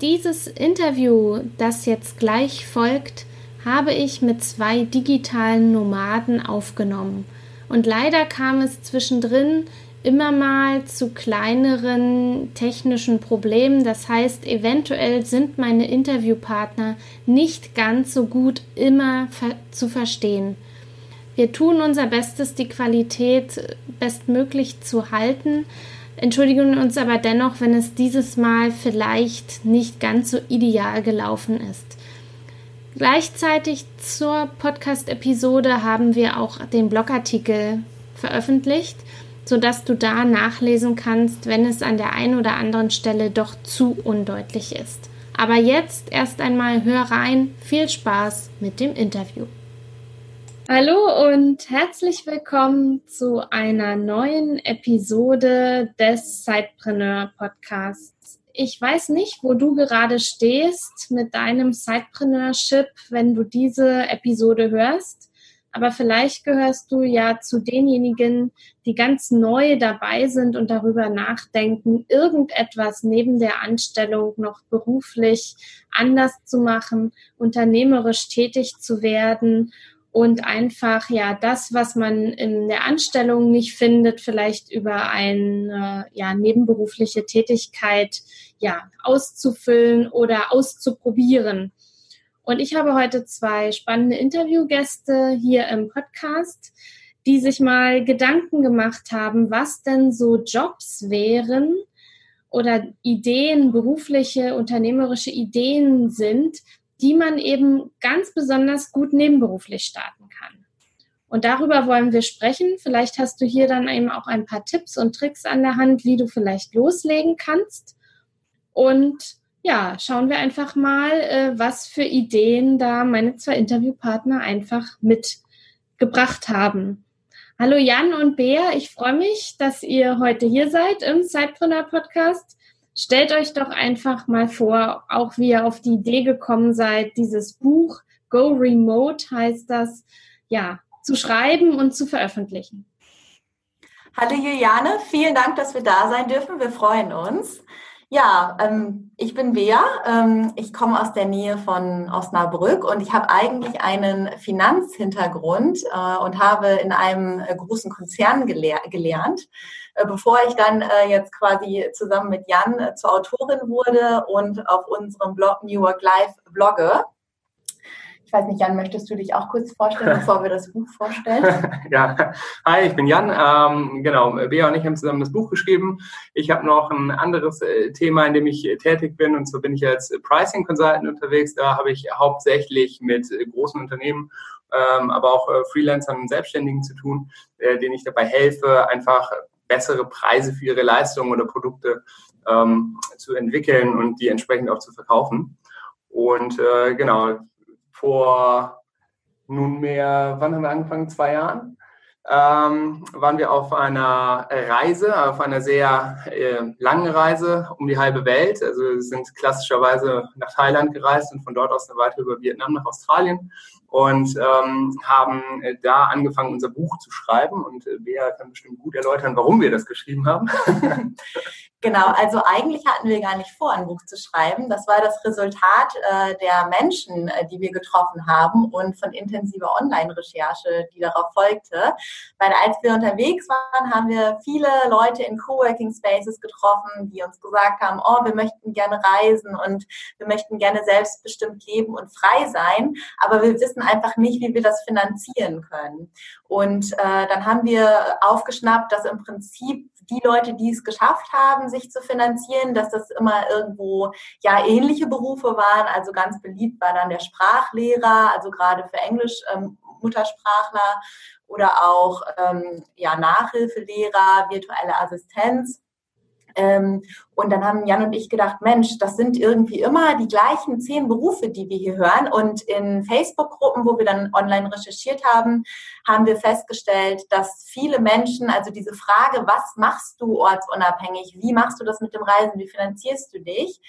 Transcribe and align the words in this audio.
Dieses 0.00 0.46
Interview, 0.46 1.40
das 1.56 1.84
jetzt 1.84 2.20
gleich 2.20 2.66
folgt, 2.66 3.26
habe 3.64 3.92
ich 3.92 4.22
mit 4.22 4.44
zwei 4.44 4.84
digitalen 4.84 5.72
Nomaden 5.72 6.40
aufgenommen. 6.44 7.24
Und 7.68 7.84
leider 7.84 8.24
kam 8.24 8.60
es 8.60 8.80
zwischendrin 8.82 9.64
immer 10.04 10.30
mal 10.30 10.84
zu 10.84 11.10
kleineren 11.10 12.54
technischen 12.54 13.18
Problemen. 13.18 13.82
Das 13.82 14.08
heißt, 14.08 14.46
eventuell 14.46 15.26
sind 15.26 15.58
meine 15.58 15.90
Interviewpartner 15.90 16.96
nicht 17.26 17.74
ganz 17.74 18.14
so 18.14 18.26
gut 18.26 18.62
immer 18.76 19.26
ver 19.32 19.56
zu 19.72 19.88
verstehen. 19.88 20.56
Wir 21.34 21.50
tun 21.50 21.80
unser 21.80 22.06
Bestes, 22.06 22.54
die 22.54 22.68
Qualität 22.68 23.76
bestmöglich 23.98 24.80
zu 24.80 25.10
halten, 25.10 25.66
entschuldigen 26.20 26.78
uns 26.78 26.96
aber 26.96 27.18
dennoch, 27.18 27.60
wenn 27.60 27.74
es 27.74 27.94
dieses 27.94 28.36
Mal 28.36 28.70
vielleicht 28.70 29.64
nicht 29.64 30.00
ganz 30.00 30.30
so 30.30 30.38
ideal 30.48 31.02
gelaufen 31.02 31.60
ist. 31.60 31.96
Gleichzeitig 32.96 33.84
zur 33.98 34.48
Podcast-Episode 34.58 35.82
haben 35.82 36.14
wir 36.14 36.38
auch 36.38 36.58
den 36.66 36.88
Blogartikel 36.88 37.84
veröffentlicht, 38.14 38.96
sodass 39.44 39.84
du 39.84 39.94
da 39.94 40.24
nachlesen 40.24 40.96
kannst, 40.96 41.46
wenn 41.46 41.64
es 41.64 41.82
an 41.82 41.96
der 41.96 42.12
einen 42.12 42.38
oder 42.38 42.56
anderen 42.56 42.90
Stelle 42.90 43.30
doch 43.30 43.54
zu 43.62 43.96
undeutlich 44.02 44.74
ist. 44.74 45.08
Aber 45.36 45.54
jetzt 45.54 46.10
erst 46.10 46.40
einmal 46.40 46.82
hör 46.84 47.02
rein. 47.02 47.54
Viel 47.60 47.88
Spaß 47.88 48.50
mit 48.58 48.80
dem 48.80 48.94
Interview. 48.94 49.46
Hallo 50.70 51.30
und 51.30 51.70
herzlich 51.70 52.26
willkommen 52.26 53.00
zu 53.06 53.40
einer 53.50 53.96
neuen 53.96 54.58
Episode 54.58 55.94
des 55.98 56.44
Sidepreneur 56.44 57.32
Podcasts. 57.38 58.38
Ich 58.52 58.78
weiß 58.78 59.08
nicht, 59.08 59.38
wo 59.40 59.54
du 59.54 59.74
gerade 59.74 60.18
stehst 60.18 61.10
mit 61.10 61.34
deinem 61.34 61.72
Sidepreneurship, 61.72 62.88
wenn 63.08 63.34
du 63.34 63.44
diese 63.44 64.10
Episode 64.10 64.68
hörst, 64.70 65.30
aber 65.72 65.90
vielleicht 65.90 66.44
gehörst 66.44 66.92
du 66.92 67.00
ja 67.00 67.40
zu 67.40 67.60
denjenigen, 67.60 68.52
die 68.84 68.94
ganz 68.94 69.30
neu 69.30 69.78
dabei 69.78 70.26
sind 70.26 70.54
und 70.54 70.68
darüber 70.68 71.08
nachdenken, 71.08 72.04
irgendetwas 72.10 73.02
neben 73.02 73.38
der 73.38 73.62
Anstellung 73.62 74.34
noch 74.36 74.60
beruflich 74.68 75.54
anders 75.90 76.32
zu 76.44 76.58
machen, 76.58 77.12
unternehmerisch 77.38 78.28
tätig 78.28 78.74
zu 78.78 79.00
werden 79.00 79.72
und 80.10 80.44
einfach 80.44 81.10
ja 81.10 81.34
das, 81.34 81.72
was 81.72 81.94
man 81.94 82.24
in 82.24 82.68
der 82.68 82.84
Anstellung 82.84 83.50
nicht 83.50 83.76
findet, 83.76 84.20
vielleicht 84.20 84.72
über 84.72 85.10
eine 85.10 86.06
ja, 86.12 86.34
nebenberufliche 86.34 87.26
Tätigkeit 87.26 88.22
ja 88.58 88.90
auszufüllen 89.02 90.08
oder 90.08 90.52
auszuprobieren. 90.52 91.72
Und 92.42 92.60
ich 92.60 92.74
habe 92.74 92.94
heute 92.94 93.26
zwei 93.26 93.72
spannende 93.72 94.16
Interviewgäste 94.16 95.38
hier 95.40 95.68
im 95.68 95.88
Podcast, 95.88 96.72
die 97.26 97.40
sich 97.40 97.60
mal 97.60 98.04
Gedanken 98.04 98.62
gemacht 98.62 99.12
haben, 99.12 99.50
was 99.50 99.82
denn 99.82 100.12
so 100.12 100.42
Jobs 100.42 101.10
wären 101.10 101.76
oder 102.48 102.86
Ideen, 103.02 103.70
berufliche, 103.70 104.54
unternehmerische 104.54 105.30
Ideen 105.30 106.08
sind, 106.08 106.56
die 107.00 107.14
man 107.14 107.38
eben 107.38 107.90
ganz 108.00 108.34
besonders 108.34 108.92
gut 108.92 109.12
nebenberuflich 109.12 109.84
starten 109.84 110.28
kann. 110.28 110.66
Und 111.28 111.44
darüber 111.44 111.86
wollen 111.86 112.12
wir 112.12 112.22
sprechen. 112.22 112.76
Vielleicht 112.78 113.18
hast 113.18 113.40
du 113.40 113.44
hier 113.44 113.68
dann 113.68 113.86
eben 113.88 114.10
auch 114.10 114.26
ein 114.26 114.46
paar 114.46 114.64
Tipps 114.64 114.96
und 114.96 115.14
Tricks 115.14 115.44
an 115.44 115.62
der 115.62 115.76
Hand, 115.76 116.04
wie 116.04 116.16
du 116.16 116.26
vielleicht 116.26 116.74
loslegen 116.74 117.36
kannst. 117.36 117.96
Und 118.72 119.36
ja, 119.62 119.96
schauen 119.98 120.30
wir 120.30 120.38
einfach 120.38 120.74
mal, 120.74 121.10
äh, 121.10 121.58
was 121.58 121.86
für 121.86 122.04
Ideen 122.04 122.78
da 122.78 123.04
meine 123.04 123.36
zwei 123.36 123.56
Interviewpartner 123.56 124.40
einfach 124.40 124.84
mitgebracht 125.00 126.48
haben. 126.48 127.04
Hallo 127.58 127.76
Jan 127.76 128.14
und 128.14 128.36
Bea, 128.36 128.72
ich 128.76 128.90
freue 128.90 129.14
mich, 129.14 129.56
dass 129.58 129.82
ihr 129.82 130.20
heute 130.20 130.46
hier 130.46 130.70
seid 130.70 131.02
im 131.02 131.24
Sidepreneur 131.24 131.82
Podcast. 131.82 132.57
Stellt 133.00 133.30
euch 133.30 133.52
doch 133.52 133.68
einfach 133.68 134.26
mal 134.26 134.48
vor, 134.48 135.04
auch 135.08 135.38
wie 135.38 135.50
ihr 135.50 135.64
auf 135.64 135.80
die 135.80 135.94
Idee 135.94 136.24
gekommen 136.24 136.74
seid, 136.74 137.16
dieses 137.16 137.52
Buch 137.52 138.00
Go 138.28 138.48
Remote 138.48 139.24
heißt 139.30 139.70
das, 139.70 140.04
ja, 140.48 140.80
zu 141.04 141.14
schreiben 141.14 141.76
und 141.76 141.94
zu 141.94 142.06
veröffentlichen. 142.06 142.86
Hallo 144.16 144.34
Juliane, 144.34 144.98
vielen 145.12 145.32
Dank, 145.32 145.54
dass 145.54 145.74
wir 145.74 145.82
da 145.84 146.10
sein 146.10 146.26
dürfen. 146.26 146.58
Wir 146.58 146.72
freuen 146.72 147.12
uns. 147.12 147.62
Ja, 148.10 148.56
ähm, 148.58 149.10
ich 149.18 149.34
bin 149.34 149.52
Bea. 149.52 149.84
Ähm, 150.06 150.52
ich 150.56 150.72
komme 150.72 150.98
aus 150.98 151.12
der 151.12 151.26
Nähe 151.26 151.58
von 151.58 152.08
Osnabrück 152.10 152.84
und 152.90 153.02
ich 153.02 153.12
habe 153.12 153.28
eigentlich 153.28 153.82
einen 153.82 154.30
Finanzhintergrund 154.38 155.84
äh, 155.84 156.16
und 156.16 156.38
habe 156.42 156.68
in 156.68 156.92
einem 156.92 157.40
äh, 157.40 157.54
großen 157.54 157.90
Konzern 157.90 158.46
gelehr 158.46 158.80
gelernt, 158.88 159.46
äh, 159.94 160.06
bevor 160.06 160.38
ich 160.48 160.54
dann 160.54 160.80
äh, 160.80 161.10
jetzt 161.10 161.32
quasi 161.38 161.86
zusammen 161.92 162.30
mit 162.30 162.44
Jan 162.48 162.78
äh, 162.78 162.94
zur 162.94 163.12
Autorin 163.12 163.68
wurde 163.68 164.24
und 164.26 164.66
auf 164.66 164.86
unserem 164.88 165.34
Blog 165.34 165.62
New 165.62 165.82
Work 165.82 166.00
Life 166.00 166.34
blogge. 166.50 167.04
Ich 168.28 168.32
weiß 168.34 168.46
nicht, 168.46 168.60
Jan, 168.60 168.76
möchtest 168.76 169.08
du 169.08 169.16
dich 169.16 169.32
auch 169.32 169.48
kurz 169.48 169.74
vorstellen, 169.74 170.18
bevor 170.20 170.42
wir 170.42 170.50
das 170.50 170.70
Buch 170.70 170.86
vorstellen? 170.98 171.44
ja, 171.90 172.34
hi, 172.66 172.86
ich 172.86 172.94
bin 172.94 173.06
Jan. 173.06 173.30
Ähm, 173.30 174.02
genau, 174.02 174.32
Bea 174.48 174.68
und 174.68 174.74
ich 174.74 174.84
haben 174.84 174.98
zusammen 174.98 175.20
das 175.20 175.32
Buch 175.32 175.48
geschrieben. 175.48 175.96
Ich 176.34 176.50
habe 176.50 176.66
noch 176.66 176.90
ein 176.90 177.10
anderes 177.10 177.62
äh, 177.62 177.90
Thema, 177.92 178.26
in 178.26 178.34
dem 178.34 178.46
ich 178.46 178.66
äh, 178.66 178.76
tätig 178.76 179.16
bin, 179.16 179.34
und 179.34 179.46
zwar 179.46 179.62
bin 179.62 179.72
ich 179.72 179.86
als 179.86 180.12
Pricing 180.22 180.66
Consultant 180.66 181.08
unterwegs. 181.08 181.54
Da 181.54 181.78
habe 181.78 181.90
ich 181.90 182.06
hauptsächlich 182.12 183.00
mit 183.00 183.32
äh, 183.32 183.46
großen 183.46 183.80
Unternehmen, 183.80 184.30
ähm, 184.74 185.08
aber 185.08 185.32
auch 185.32 185.48
Freelancern 185.72 186.20
und 186.20 186.28
Selbstständigen 186.28 186.82
zu 186.82 186.94
tun, 186.96 187.30
denen 187.58 187.94
ich 187.94 188.04
dabei 188.04 188.26
helfe, 188.26 188.86
einfach 188.90 189.30
bessere 189.68 190.06
Preise 190.06 190.52
für 190.52 190.66
ihre 190.66 190.82
Leistungen 190.82 191.32
oder 191.32 191.46
Produkte 191.46 192.02
ähm, 192.46 193.00
zu 193.16 193.34
entwickeln 193.34 193.96
und 193.96 194.20
die 194.20 194.28
entsprechend 194.28 194.68
auch 194.68 194.80
zu 194.80 194.92
verkaufen. 194.92 195.56
Und 196.10 196.58
äh, 196.58 196.94
genau, 196.94 197.38
vor 197.98 198.82
nunmehr, 199.46 200.36
wann 200.38 200.54
haben 200.54 200.62
wir 200.62 200.70
angefangen? 200.70 201.08
Zwei 201.08 201.32
Jahren. 201.32 201.76
Ähm, 202.30 203.06
waren 203.14 203.38
wir 203.38 203.50
auf 203.50 203.72
einer 203.72 204.46
Reise, 204.50 205.30
auf 205.30 205.40
einer 205.40 205.62
sehr 205.62 206.18
äh, 206.26 206.60
langen 206.78 207.08
Reise 207.08 207.70
um 207.78 207.86
die 207.86 207.96
halbe 207.96 208.26
Welt. 208.26 208.62
Also 208.62 208.82
wir 208.82 209.02
sind 209.02 209.34
klassischerweise 209.34 210.28
nach 210.36 210.52
Thailand 210.54 210.92
gereist 210.92 211.32
und 211.32 211.42
von 211.42 211.54
dort 211.54 211.72
aus 211.72 211.86
dann 211.86 211.96
weiter 211.96 212.20
über 212.20 212.38
Vietnam 212.40 212.74
nach 212.74 212.84
Australien 212.84 213.50
und 213.86 214.36
ähm, 214.36 214.98
haben 215.02 215.42
da 215.82 216.04
angefangen, 216.04 216.52
unser 216.52 216.68
Buch 216.68 216.98
zu 216.98 217.10
schreiben. 217.10 217.64
Und 217.64 217.86
äh, 217.86 217.96
Bea 217.98 218.30
kann 218.32 218.50
bestimmt 218.50 218.78
gut 218.78 218.94
erläutern, 218.94 219.34
warum 219.34 219.62
wir 219.62 219.70
das 219.70 219.86
geschrieben 219.86 220.26
haben. 220.26 220.50
Genau, 221.80 222.06
also 222.06 222.42
eigentlich 222.44 222.84
hatten 222.86 223.08
wir 223.08 223.20
gar 223.20 223.36
nicht 223.36 223.52
vor, 223.52 223.72
ein 223.72 223.86
Buch 223.86 224.04
zu 224.04 224.16
schreiben. 224.16 224.68
Das 224.68 224.88
war 224.88 225.00
das 225.00 225.24
Resultat 225.24 225.94
äh, 226.10 226.34
der 226.38 226.66
Menschen, 226.66 227.28
äh, 227.28 227.46
die 227.46 227.60
wir 227.60 227.70
getroffen 227.70 228.26
haben 228.26 228.64
und 228.72 228.98
von 228.98 229.12
intensiver 229.12 229.76
Online-Recherche, 229.80 230.88
die 230.92 230.98
darauf 230.98 231.32
folgte. 231.32 231.94
Weil 232.40 232.52
als 232.64 232.76
wir 232.82 232.94
unterwegs 232.94 233.48
waren, 233.48 233.94
haben 233.94 234.08
wir 234.08 234.40
viele 234.42 234.66
Leute 234.90 235.22
in 235.22 235.38
Coworking 235.38 235.94
Spaces 235.94 236.40
getroffen, 236.40 237.10
die 237.12 237.22
uns 237.22 237.40
gesagt 237.40 237.80
haben, 237.80 238.00
oh, 238.04 238.24
wir 238.24 238.34
möchten 238.34 238.72
gerne 238.72 239.00
reisen 239.14 239.54
und 239.54 239.86
wir 240.18 240.26
möchten 240.26 240.58
gerne 240.58 240.82
selbstbestimmt 240.84 241.64
leben 241.66 241.94
und 241.94 242.08
frei 242.08 242.48
sein, 242.48 242.94
aber 243.18 243.40
wir 243.40 243.54
wissen 243.54 243.82
einfach 243.82 244.16
nicht, 244.16 244.40
wie 244.40 244.52
wir 244.52 244.62
das 244.62 244.82
finanzieren 244.82 245.62
können. 245.62 246.12
Und 246.48 246.92
äh, 246.94 247.28
dann 247.28 247.46
haben 247.46 247.64
wir 247.64 248.18
aufgeschnappt, 248.20 248.90
dass 248.90 249.04
im 249.04 249.22
Prinzip 249.22 249.88
die 250.10 250.20
Leute, 250.24 250.54
die 250.54 250.70
es 250.70 250.84
geschafft 250.84 251.32
haben, 251.32 251.68
sich 251.68 251.90
zu 251.90 252.00
finanzieren, 252.00 252.74
dass 252.74 252.90
das 252.90 253.10
immer 253.10 253.48
irgendwo 253.50 254.12
ja 254.42 254.64
ähnliche 254.64 255.06
Berufe 255.06 255.56
waren. 255.56 255.86
Also 255.94 256.12
ganz 256.12 256.40
beliebt 256.40 256.80
war 256.80 256.94
dann 256.94 257.10
der 257.10 257.20
Sprachlehrer, 257.20 258.32
also 258.34 258.50
gerade 258.50 258.84
für 258.88 258.98
Englisch 258.98 259.40
ähm, 259.54 259.78
Muttersprachler 260.00 261.00
oder 261.46 261.82
auch 261.82 262.22
ähm, 262.36 262.84
ja 262.96 263.16
Nachhilfelehrer, 263.16 264.48
virtuelle 264.50 265.00
Assistenz. 265.00 265.82
Ähm, 266.58 267.02
und 267.36 267.50
dann 267.50 267.64
haben 267.64 267.86
Jan 267.86 268.02
und 268.02 268.12
ich 268.14 268.28
gedacht, 268.28 268.56
Mensch, 268.62 268.98
das 268.98 269.16
sind 269.16 269.36
irgendwie 269.36 269.80
immer 269.80 270.16
die 270.16 270.26
gleichen 270.26 270.80
zehn 270.80 271.06
Berufe, 271.06 271.50
die 271.50 271.68
wir 271.68 271.76
hier 271.76 271.96
hören. 271.96 272.30
Und 272.32 272.62
in 272.62 273.04
Facebook-Gruppen, 273.04 273.86
wo 273.86 273.96
wir 273.96 274.04
dann 274.04 274.30
online 274.34 274.68
recherchiert 274.74 275.24
haben, 275.24 275.62
haben 276.06 276.26
wir 276.26 276.36
festgestellt, 276.36 277.22
dass 277.30 277.64
viele 277.68 278.00
Menschen, 278.00 278.50
also 278.50 278.72
diese 278.72 278.92
Frage, 278.92 279.46
was 279.46 279.76
machst 279.76 280.20
du 280.20 280.40
ortsunabhängig, 280.40 281.36
wie 281.40 281.52
machst 281.52 281.80
du 281.80 281.84
das 281.84 282.00
mit 282.00 282.12
dem 282.12 282.24
Reisen, 282.24 282.58
wie 282.58 282.68
finanzierst 282.68 283.32
du 283.32 283.40
dich, 283.40 283.80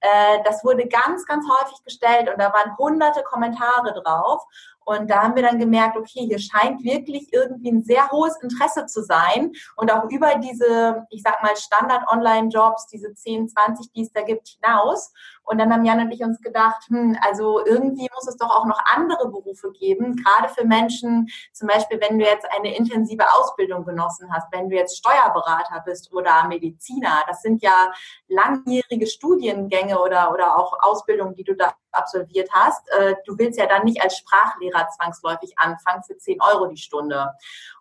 äh, 0.00 0.38
das 0.44 0.62
wurde 0.64 0.86
ganz, 0.86 1.24
ganz 1.26 1.44
häufig 1.48 1.82
gestellt 1.84 2.28
und 2.30 2.38
da 2.38 2.52
waren 2.52 2.76
hunderte 2.76 3.22
Kommentare 3.22 3.94
drauf. 3.94 4.44
Und 4.88 5.10
da 5.10 5.22
haben 5.22 5.36
wir 5.36 5.42
dann 5.42 5.58
gemerkt, 5.58 5.98
okay, 5.98 6.24
hier 6.26 6.38
scheint 6.38 6.82
wirklich 6.82 7.30
irgendwie 7.30 7.70
ein 7.70 7.82
sehr 7.82 8.10
hohes 8.10 8.40
Interesse 8.40 8.86
zu 8.86 9.02
sein 9.02 9.52
und 9.76 9.92
auch 9.92 10.08
über 10.08 10.36
diese, 10.36 11.06
ich 11.10 11.20
sag 11.22 11.42
mal, 11.42 11.54
Standard-Online-Jobs, 11.54 12.86
diese 12.86 13.12
10, 13.12 13.50
20, 13.50 13.92
die 13.92 14.00
es 14.00 14.12
da 14.12 14.22
gibt, 14.22 14.48
hinaus. 14.48 15.12
Und 15.42 15.58
dann 15.58 15.70
haben 15.70 15.84
Jan 15.84 16.00
und 16.00 16.10
ich 16.10 16.22
uns 16.22 16.40
gedacht, 16.40 16.84
hm, 16.88 17.18
also 17.20 17.62
irgendwie 17.66 18.08
muss 18.14 18.28
es 18.28 18.38
doch 18.38 18.48
auch 18.48 18.64
noch 18.64 18.80
andere 18.94 19.28
Berufe 19.28 19.72
geben, 19.72 20.16
gerade 20.16 20.48
für 20.54 20.64
Menschen, 20.64 21.28
zum 21.52 21.68
Beispiel, 21.68 22.00
wenn 22.00 22.18
du 22.18 22.24
jetzt 22.24 22.46
eine 22.56 22.74
intensive 22.74 23.24
Ausbildung 23.34 23.84
genossen 23.84 24.32
hast, 24.32 24.46
wenn 24.52 24.70
du 24.70 24.76
jetzt 24.76 24.96
Steuerberater 24.96 25.82
bist 25.84 26.14
oder 26.14 26.48
Mediziner, 26.48 27.24
das 27.26 27.42
sind 27.42 27.62
ja 27.62 27.92
langjährige 28.28 29.06
Studiengänge 29.06 30.00
oder, 30.00 30.32
oder 30.32 30.58
auch 30.58 30.72
Ausbildungen, 30.80 31.34
die 31.34 31.44
du 31.44 31.54
da 31.54 31.74
absolviert 31.98 32.48
hast. 32.52 32.88
Äh, 32.92 33.16
du 33.26 33.36
willst 33.38 33.58
ja 33.58 33.66
dann 33.66 33.84
nicht 33.84 34.02
als 34.02 34.16
Sprachlehrer 34.16 34.88
zwangsläufig 34.96 35.58
anfangen 35.58 36.02
für 36.04 36.16
10 36.16 36.40
Euro 36.40 36.66
die 36.66 36.76
Stunde. 36.76 37.32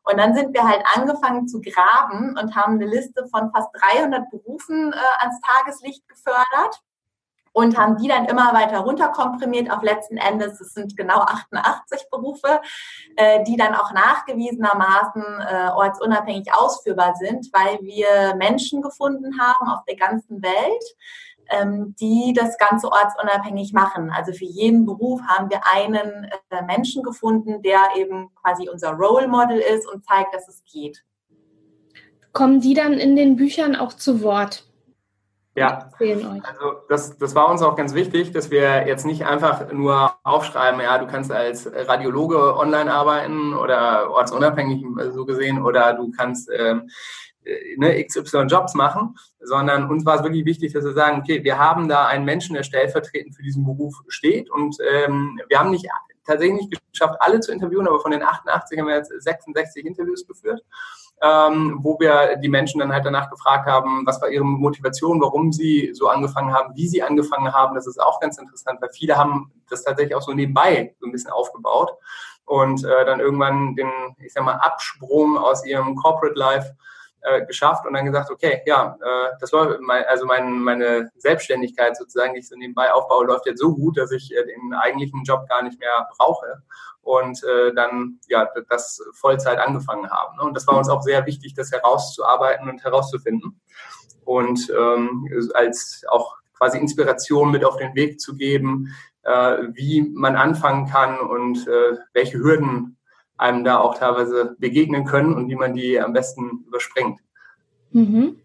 Und 0.04 0.18
dann 0.18 0.34
sind 0.34 0.54
wir 0.54 0.64
halt 0.64 0.84
angefangen 0.96 1.48
zu 1.48 1.62
graben 1.62 2.38
und 2.38 2.56
haben 2.56 2.74
eine 2.74 2.86
Liste 2.86 3.28
von 3.28 3.52
fast 3.52 3.70
300 3.74 4.30
Berufen 4.30 4.94
äh, 4.94 5.24
ans 5.24 5.40
Tageslicht 5.42 6.08
gefördert 6.08 6.82
und 7.54 7.78
haben 7.78 7.98
die 7.98 8.08
dann 8.08 8.26
immer 8.26 8.54
weiter 8.54 8.80
runterkomprimiert 8.80 9.72
auf 9.72 9.82
letzten 9.82 10.18
Endes, 10.18 10.62
es 10.62 10.74
sind 10.74 10.96
genau 10.96 11.22
88 11.22 12.08
Berufe, 12.12 12.62
äh, 13.16 13.44
die 13.46 13.58
dann 13.58 13.74
auch 13.74 13.92
nachgewiesenermaßen 13.94 15.24
ortsunabhängig 15.76 16.54
ausführbar 16.54 17.16
sind, 17.16 17.48
weil 17.54 17.80
wir 17.82 18.36
Menschen 18.36 18.82
gefunden 18.82 19.40
haben 19.40 19.70
auf 19.70 19.84
der 19.86 19.96
ganzen 19.96 20.42
Welt, 20.44 20.84
ähm, 21.50 21.96
die 22.00 22.34
das 22.36 22.58
Ganze 22.58 22.92
ortsunabhängig 22.92 23.74
machen. 23.74 24.12
Also 24.12 24.34
für 24.34 24.46
jeden 24.46 24.86
Beruf 24.86 25.22
haben 25.28 25.50
wir 25.50 25.62
einen 25.72 26.30
äh, 26.50 26.64
Menschen 26.66 27.04
gefunden, 27.04 27.62
der 27.62 27.80
eben 27.96 28.30
quasi 28.36 28.70
unser 28.70 28.92
Role 28.92 29.28
Model 29.28 29.60
ist 29.60 29.88
und 29.88 30.06
zeigt, 30.06 30.34
dass 30.34 30.48
es 30.48 30.64
geht. 30.66 31.04
Kommen 32.34 32.62
die 32.62 32.74
dann 32.74 32.94
in 32.94 33.16
den 33.16 33.36
Büchern 33.36 33.76
auch 33.76 33.94
zu 33.94 34.22
Wort? 34.22 34.68
Ja, 35.58 35.90
also 36.00 36.76
das, 36.88 37.18
das 37.18 37.34
war 37.34 37.50
uns 37.50 37.64
auch 37.64 37.76
ganz 37.76 37.96
wichtig, 37.96 38.32
dass 38.32 38.52
wir 38.52 38.86
jetzt 38.86 39.08
nicht 39.08 39.26
einfach 39.26 39.72
nur 39.72 40.14
aufschreiben, 40.24 40.80
ja, 40.82 41.00
du 41.00 41.08
kannst 41.08 41.32
als 41.32 41.68
Radiologe 41.74 42.56
online 42.56 42.94
arbeiten 42.94 43.56
oder 43.56 44.12
ortsunabhängig 44.12 44.86
so 45.16 45.26
gesehen 45.26 45.60
oder 45.60 45.94
du 45.94 46.12
kannst 46.16 46.52
ähm, 46.56 46.84
äh, 46.86 46.92
ne, 47.78 48.04
XY 48.04 48.44
Jobs 48.48 48.74
machen, 48.74 49.16
sondern 49.40 49.90
uns 49.90 50.06
war 50.06 50.16
es 50.16 50.24
wirklich 50.24 50.46
wichtig, 50.46 50.74
dass 50.74 50.86
wir 50.86 50.94
sagen, 50.94 51.22
okay, 51.22 51.44
wir 51.44 51.58
haben 51.58 51.88
da 51.88 52.08
einen 52.08 52.26
Menschen, 52.26 52.56
der 52.56 52.64
stellvertretend 52.64 53.36
für 53.36 53.44
diesen 53.44 53.66
Beruf 53.66 53.96
steht 54.08 54.50
und 54.50 54.78
ähm, 54.82 55.40
wir 55.48 55.60
haben 55.60 55.72
nicht 55.72 55.88
tatsächlich 56.26 56.68
nicht 56.68 56.82
geschafft, 56.92 57.16
alle 57.20 57.40
zu 57.40 57.52
interviewen, 57.52 57.88
aber 57.88 58.00
von 58.02 58.12
den 58.12 58.22
88 58.22 58.80
haben 58.80 58.88
wir 58.88 58.96
jetzt 58.96 59.14
66 59.22 59.86
Interviews 59.86 60.28
geführt 60.28 60.62
ähm, 61.22 61.80
wo 61.82 62.00
wir 62.00 62.38
die 62.38 62.50
Menschen 62.50 62.80
dann 62.80 62.94
halt 62.94 63.06
danach 63.06 63.30
gefragt 63.30 63.66
haben, 63.66 64.06
was 64.06 64.22
war 64.22 64.30
ihre 64.30 64.46
Motivation, 64.46 65.20
warum 65.22 65.52
sie 65.52 65.92
so 65.94 66.08
angefangen 66.08 66.54
haben, 66.54 66.76
wie 66.76 66.88
sie 66.88 67.02
angefangen 67.02 67.54
haben. 67.54 67.76
Das 67.76 67.88
ist 67.88 68.00
auch 68.00 68.20
ganz 68.20 68.38
interessant, 68.38 68.82
weil 68.82 68.90
viele 68.94 69.18
haben 69.18 69.52
das 69.70 69.84
tatsächlich 69.84 70.16
auch 70.16 70.22
so 70.22 70.34
nebenbei 70.34 70.96
so 71.00 71.08
ein 71.08 71.12
bisschen 71.12 71.32
aufgebaut 71.32 71.92
und 72.46 72.84
äh, 72.84 73.06
dann 73.06 73.20
irgendwann 73.20 73.76
den, 73.76 73.90
ich 74.20 74.34
sag 74.34 74.44
mal, 74.44 74.56
Absprung 74.56 75.38
aus 75.38 75.66
ihrem 75.66 75.96
Corporate 75.96 76.38
Life 76.38 76.76
äh, 77.22 77.46
geschafft 77.46 77.86
und 77.86 77.94
dann 77.94 78.06
gesagt, 78.06 78.30
okay, 78.32 78.62
ja, 78.66 78.98
äh, 79.02 79.30
das 79.40 79.52
läuft, 79.52 79.80
mein, 79.82 80.04
also 80.06 80.26
mein, 80.26 80.60
meine 80.60 81.12
Selbstständigkeit 81.18 81.98
sozusagen, 81.98 82.34
die 82.34 82.40
ich 82.40 82.48
so 82.48 82.56
nebenbei 82.56 82.92
aufbaue, 82.92 83.26
läuft 83.26 83.46
jetzt 83.46 83.60
so 83.60 83.76
gut, 83.76 83.98
dass 83.98 84.12
ich 84.12 84.34
äh, 84.36 84.46
den 84.46 84.74
eigentlichen 84.74 85.24
Job 85.24 85.48
gar 85.50 85.62
nicht 85.62 85.80
mehr 85.80 86.08
brauche 86.18 86.64
und 87.02 87.44
äh, 87.44 87.74
dann 87.74 88.20
ja 88.28 88.50
das 88.70 89.02
Vollzeit 89.14 89.60
angefangen 89.60 90.10
haben. 90.10 90.38
Ne? 90.38 90.44
Und 90.44 90.56
das 90.56 90.68
war 90.68 90.78
uns 90.78 90.90
auch 90.90 91.02
sehr 91.02 91.26
wichtig, 91.26 91.54
das 91.54 91.72
herauszuarbeiten 91.72 92.70
und 92.70 92.84
herauszufinden 92.84 93.60
und 94.26 94.70
ähm, 94.78 95.28
als 95.54 96.04
auch 96.10 96.36
quasi 96.54 96.78
Inspiration 96.78 97.52
mit 97.52 97.64
auf 97.64 97.78
den 97.78 97.96
Weg 97.96 98.20
zu 98.20 98.36
geben, 98.36 98.94
äh, 99.24 99.58
wie 99.74 100.02
man 100.02 100.36
anfangen 100.36 100.88
kann 100.88 101.20
und 101.20 101.68
äh, 101.68 101.98
welche 102.14 102.40
Hürden 102.40 102.97
einem 103.38 103.64
da 103.64 103.80
auch 103.80 103.98
teilweise 103.98 104.56
begegnen 104.60 105.06
können 105.06 105.34
und 105.34 105.50
wie 105.50 105.56
man 105.56 105.74
die 105.74 106.00
am 106.00 106.14
besten 106.14 106.64
überspringt. 106.68 107.20
Mhm 107.92 108.38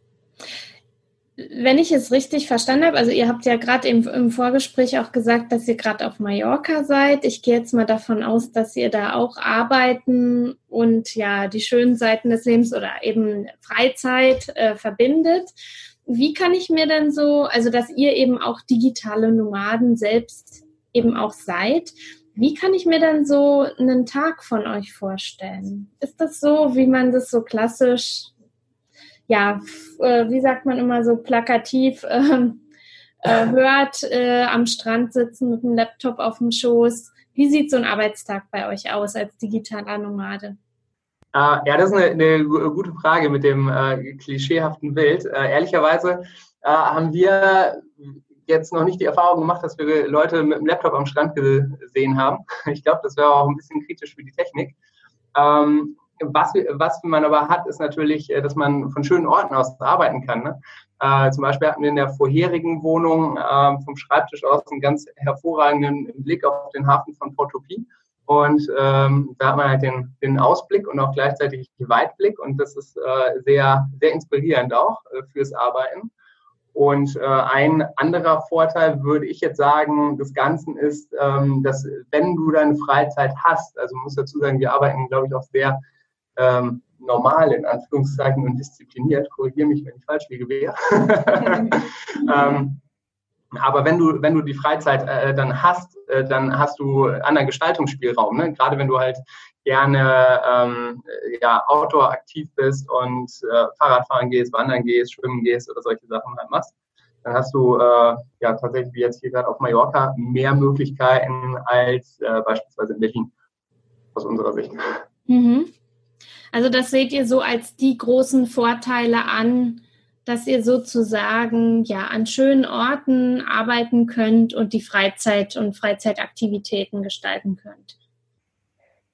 wenn 1.36 1.78
ich 1.78 1.92
es 1.92 2.12
richtig 2.12 2.46
verstanden 2.46 2.84
habe, 2.84 2.98
also 2.98 3.10
ihr 3.10 3.26
habt 3.26 3.46
ja 3.46 3.56
gerade 3.56 3.88
im, 3.88 4.06
im, 4.06 4.30
Vorgespräch 4.30 4.98
auch 4.98 5.12
gesagt, 5.12 5.50
dass 5.50 5.66
ihr 5.66 5.76
gerade 5.76 6.06
auf 6.06 6.18
Mallorca 6.18 6.84
seid. 6.84 7.24
Ich 7.24 7.42
gehe 7.42 7.56
jetzt 7.56 7.72
mal 7.72 7.86
davon 7.86 8.22
aus, 8.22 8.52
dass 8.52 8.76
ihr 8.76 8.90
da 8.90 9.14
auch 9.14 9.38
arbeiten 9.38 10.56
und 10.68 11.14
ja 11.14 11.48
die 11.48 11.60
schönen 11.60 11.96
Seiten 11.96 12.28
des 12.28 12.44
Lebens 12.44 12.74
oder 12.74 12.90
eben 13.02 13.46
Freizeit 13.60 14.54
äh, 14.56 14.76
verbindet. 14.76 15.48
Wie 16.04 16.34
kann 16.34 16.52
ich 16.52 16.68
mir 16.68 16.86
denn 16.86 17.12
so, 17.12 17.44
also 17.44 17.70
dass 17.70 17.88
ihr 17.88 18.14
eben 18.14 18.38
auch 18.38 18.60
digitale 18.60 19.32
Nomaden 19.32 19.96
selbst 19.96 20.64
eben 20.92 21.16
auch 21.16 21.32
seid, 21.32 21.92
wie 22.34 22.54
kann 22.54 22.74
ich 22.74 22.86
mir 22.86 23.00
dann 23.00 23.24
so 23.24 23.66
einen 23.78 24.06
Tag 24.06 24.42
von 24.42 24.66
euch 24.66 24.92
vorstellen? 24.92 25.90
Ist 26.00 26.20
das 26.20 26.40
so, 26.40 26.74
wie 26.74 26.86
man 26.86 27.12
das 27.12 27.30
so 27.30 27.42
klassisch 27.42 28.32
ja, 29.32 29.60
äh, 30.00 30.28
wie 30.28 30.40
sagt 30.40 30.66
man 30.66 30.78
immer 30.78 31.04
so 31.04 31.16
plakativ, 31.16 32.04
ähm, 32.08 32.60
äh, 33.20 33.46
hört, 33.46 34.02
äh, 34.02 34.42
am 34.44 34.66
Strand 34.66 35.12
sitzen 35.12 35.50
mit 35.50 35.62
dem 35.62 35.74
Laptop 35.74 36.18
auf 36.18 36.38
dem 36.38 36.50
Schoß. 36.50 37.12
Wie 37.34 37.48
sieht 37.48 37.70
so 37.70 37.76
ein 37.78 37.84
Arbeitstag 37.84 38.44
bei 38.50 38.68
euch 38.68 38.92
aus 38.92 39.16
als 39.16 39.36
digitaler 39.38 39.96
Nomade? 39.98 40.56
Uh, 41.34 41.64
ja, 41.64 41.78
das 41.78 41.90
ist 41.90 41.96
eine, 41.96 42.10
eine, 42.10 42.44
gute 42.44 42.92
Frage 42.92 43.30
mit 43.30 43.42
dem 43.42 43.70
äh, 43.70 44.12
klischeehaften 44.16 44.92
Bild. 44.92 45.24
Äh, 45.24 45.52
ehrlicherweise 45.52 46.24
äh, 46.60 46.68
haben 46.68 47.14
wir 47.14 47.82
jetzt 48.46 48.72
noch 48.72 48.84
nicht 48.84 49.00
die 49.00 49.06
Erfahrung 49.06 49.40
gemacht, 49.40 49.62
dass 49.62 49.78
wir 49.78 50.08
Leute 50.08 50.42
mit 50.42 50.58
dem 50.58 50.66
Laptop 50.66 50.94
am 50.94 51.06
Strand 51.06 51.34
gesehen 51.34 52.18
haben. 52.18 52.44
Ich 52.66 52.82
glaube, 52.82 53.00
das 53.02 53.16
wäre 53.16 53.32
auch 53.32 53.48
ein 53.48 53.56
bisschen 53.56 53.84
kritisch 53.86 54.14
für 54.14 54.24
die 54.24 54.32
Technik. 54.32 54.74
Ähm, 55.36 55.96
was, 56.20 56.52
was 56.70 57.00
man 57.02 57.24
aber 57.24 57.48
hat, 57.48 57.66
ist 57.66 57.80
natürlich, 57.80 58.30
äh, 58.30 58.40
dass 58.40 58.54
man 58.54 58.90
von 58.90 59.04
schönen 59.04 59.26
Orten 59.26 59.54
aus 59.54 59.80
arbeiten 59.80 60.24
kann. 60.26 60.42
Ne? 60.42 60.60
Äh, 61.00 61.30
zum 61.30 61.42
Beispiel 61.42 61.68
hatten 61.68 61.82
wir 61.82 61.88
in 61.88 61.96
der 61.96 62.10
vorherigen 62.10 62.82
Wohnung 62.82 63.36
äh, 63.36 63.84
vom 63.84 63.96
Schreibtisch 63.96 64.44
aus 64.44 64.66
einen 64.70 64.80
ganz 64.80 65.06
hervorragenden 65.16 66.12
Blick 66.22 66.44
auf 66.44 66.70
den 66.70 66.86
Hafen 66.86 67.14
von 67.14 67.34
Portopie. 67.34 67.84
Und 68.26 68.66
ähm, 68.78 69.34
da 69.38 69.48
hat 69.48 69.56
man 69.56 69.68
halt 69.68 69.82
den, 69.82 70.14
den 70.22 70.38
Ausblick 70.38 70.86
und 70.86 71.00
auch 71.00 71.12
gleichzeitig 71.12 71.68
den 71.78 71.88
Weitblick. 71.88 72.38
Und 72.38 72.56
das 72.56 72.76
ist 72.76 72.96
äh, 72.96 73.40
sehr, 73.44 73.88
sehr 74.00 74.12
inspirierend 74.12 74.72
auch 74.72 75.02
äh, 75.12 75.22
fürs 75.32 75.52
Arbeiten. 75.52 76.10
Und 76.74 77.16
äh, 77.16 77.20
ein 77.20 77.86
anderer 77.96 78.42
Vorteil 78.48 79.02
würde 79.02 79.26
ich 79.26 79.40
jetzt 79.40 79.58
sagen, 79.58 80.16
des 80.16 80.32
Ganzen 80.32 80.76
ist, 80.76 81.14
ähm, 81.20 81.62
dass 81.62 81.86
wenn 82.10 82.34
du 82.34 82.50
deine 82.50 82.76
Freizeit 82.76 83.34
hast, 83.44 83.78
also 83.78 83.94
muss 83.96 84.14
dazu 84.14 84.38
sagen, 84.38 84.58
wir 84.58 84.72
arbeiten, 84.72 85.08
glaube 85.08 85.26
ich, 85.26 85.34
auch 85.34 85.42
sehr 85.42 85.80
ähm, 86.36 86.82
normal 86.98 87.52
in 87.52 87.66
Anführungszeichen 87.66 88.44
und 88.44 88.56
diszipliniert. 88.56 89.28
Korrigiere 89.30 89.68
mich, 89.68 89.84
wenn 89.84 89.96
ich 89.96 90.04
falsch 90.04 90.24
liege, 90.30 90.48
wäre. 90.48 90.74
ähm, 92.34 92.80
aber 93.60 93.84
wenn 93.84 93.98
du, 93.98 94.22
wenn 94.22 94.34
du 94.34 94.42
die 94.42 94.54
Freizeit 94.54 95.06
äh, 95.06 95.34
dann 95.34 95.62
hast, 95.62 95.98
äh, 96.08 96.24
dann 96.24 96.58
hast 96.58 96.78
du 96.78 97.06
anderen 97.06 97.46
Gestaltungsspielraum. 97.46 98.36
Ne? 98.36 98.52
Gerade 98.54 98.78
wenn 98.78 98.88
du 98.88 98.98
halt 98.98 99.18
gerne 99.64 100.40
ähm, 100.50 101.02
ja, 101.40 101.62
Outdoor 101.68 102.10
aktiv 102.10 102.48
bist 102.56 102.88
und 102.90 103.30
äh, 103.50 103.66
Fahrradfahren 103.78 104.30
gehst, 104.30 104.52
wandern 104.52 104.84
gehst, 104.84 105.14
schwimmen 105.14 105.42
gehst 105.44 105.70
oder 105.70 105.82
solche 105.82 106.06
Sachen 106.06 106.36
halt 106.36 106.50
machst, 106.50 106.74
dann 107.24 107.34
hast 107.34 107.54
du 107.54 107.76
äh, 107.76 108.16
ja 108.40 108.54
tatsächlich 108.54 108.92
wie 108.94 109.00
jetzt 109.00 109.20
hier 109.20 109.30
gerade 109.30 109.48
auf 109.48 109.60
Mallorca 109.60 110.14
mehr 110.16 110.54
Möglichkeiten 110.54 111.56
als 111.66 112.20
äh, 112.20 112.40
beispielsweise 112.42 112.94
in 112.94 113.00
Berlin 113.00 113.32
aus 114.14 114.24
unserer 114.24 114.52
Sicht. 114.52 114.72
Mhm. 115.26 115.66
Also 116.50 116.68
das 116.68 116.90
seht 116.90 117.12
ihr 117.12 117.26
so 117.26 117.40
als 117.40 117.76
die 117.76 117.96
großen 117.96 118.46
Vorteile 118.46 119.24
an, 119.24 119.80
dass 120.24 120.46
ihr 120.46 120.62
sozusagen 120.62 121.84
ja 121.84 122.06
an 122.08 122.26
schönen 122.26 122.66
Orten 122.66 123.40
arbeiten 123.40 124.06
könnt 124.06 124.54
und 124.54 124.72
die 124.72 124.82
Freizeit 124.82 125.56
und 125.56 125.76
Freizeitaktivitäten 125.76 127.02
gestalten 127.02 127.56
könnt. 127.56 127.96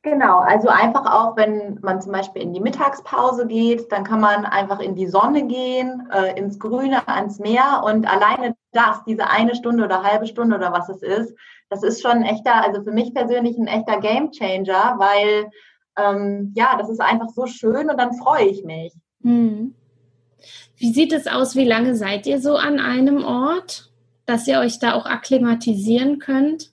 Genau, 0.02 0.38
also 0.38 0.68
einfach 0.68 1.12
auch, 1.12 1.36
wenn 1.36 1.80
man 1.82 2.00
zum 2.00 2.12
Beispiel 2.12 2.42
in 2.42 2.52
die 2.52 2.60
Mittagspause 2.60 3.46
geht, 3.48 3.90
dann 3.90 4.04
kann 4.04 4.20
man 4.20 4.46
einfach 4.46 4.78
in 4.78 4.94
die 4.94 5.08
Sonne 5.08 5.46
gehen, 5.46 6.08
äh, 6.12 6.38
ins 6.38 6.60
Grüne, 6.60 7.06
ans 7.08 7.40
Meer 7.40 7.82
und 7.84 8.06
alleine 8.06 8.54
das, 8.72 9.02
diese 9.06 9.28
eine 9.28 9.56
Stunde 9.56 9.84
oder 9.84 10.04
halbe 10.04 10.28
Stunde 10.28 10.54
oder 10.54 10.72
was 10.72 10.88
es 10.88 11.02
ist, 11.02 11.34
das 11.68 11.82
ist 11.82 12.00
schon 12.00 12.12
ein 12.12 12.22
echter, 12.22 12.62
also 12.62 12.82
für 12.82 12.92
mich 12.92 13.12
persönlich 13.12 13.58
ein 13.58 13.66
echter 13.66 13.98
Gamechanger, 13.98 14.94
weil 14.98 15.50
ähm, 15.98 16.52
ja, 16.54 16.76
das 16.78 16.88
ist 16.88 17.00
einfach 17.00 17.28
so 17.30 17.46
schön 17.46 17.90
und 17.90 17.98
dann 17.98 18.14
freue 18.14 18.46
ich 18.46 18.64
mich. 18.64 18.92
Hm. 19.22 19.74
Wie 20.76 20.92
sieht 20.92 21.12
es 21.12 21.26
aus? 21.26 21.56
Wie 21.56 21.64
lange 21.64 21.96
seid 21.96 22.26
ihr 22.26 22.40
so 22.40 22.54
an 22.54 22.78
einem 22.78 23.24
Ort, 23.24 23.90
dass 24.26 24.46
ihr 24.46 24.60
euch 24.60 24.78
da 24.78 24.94
auch 24.94 25.06
akklimatisieren 25.06 26.20
könnt? 26.20 26.70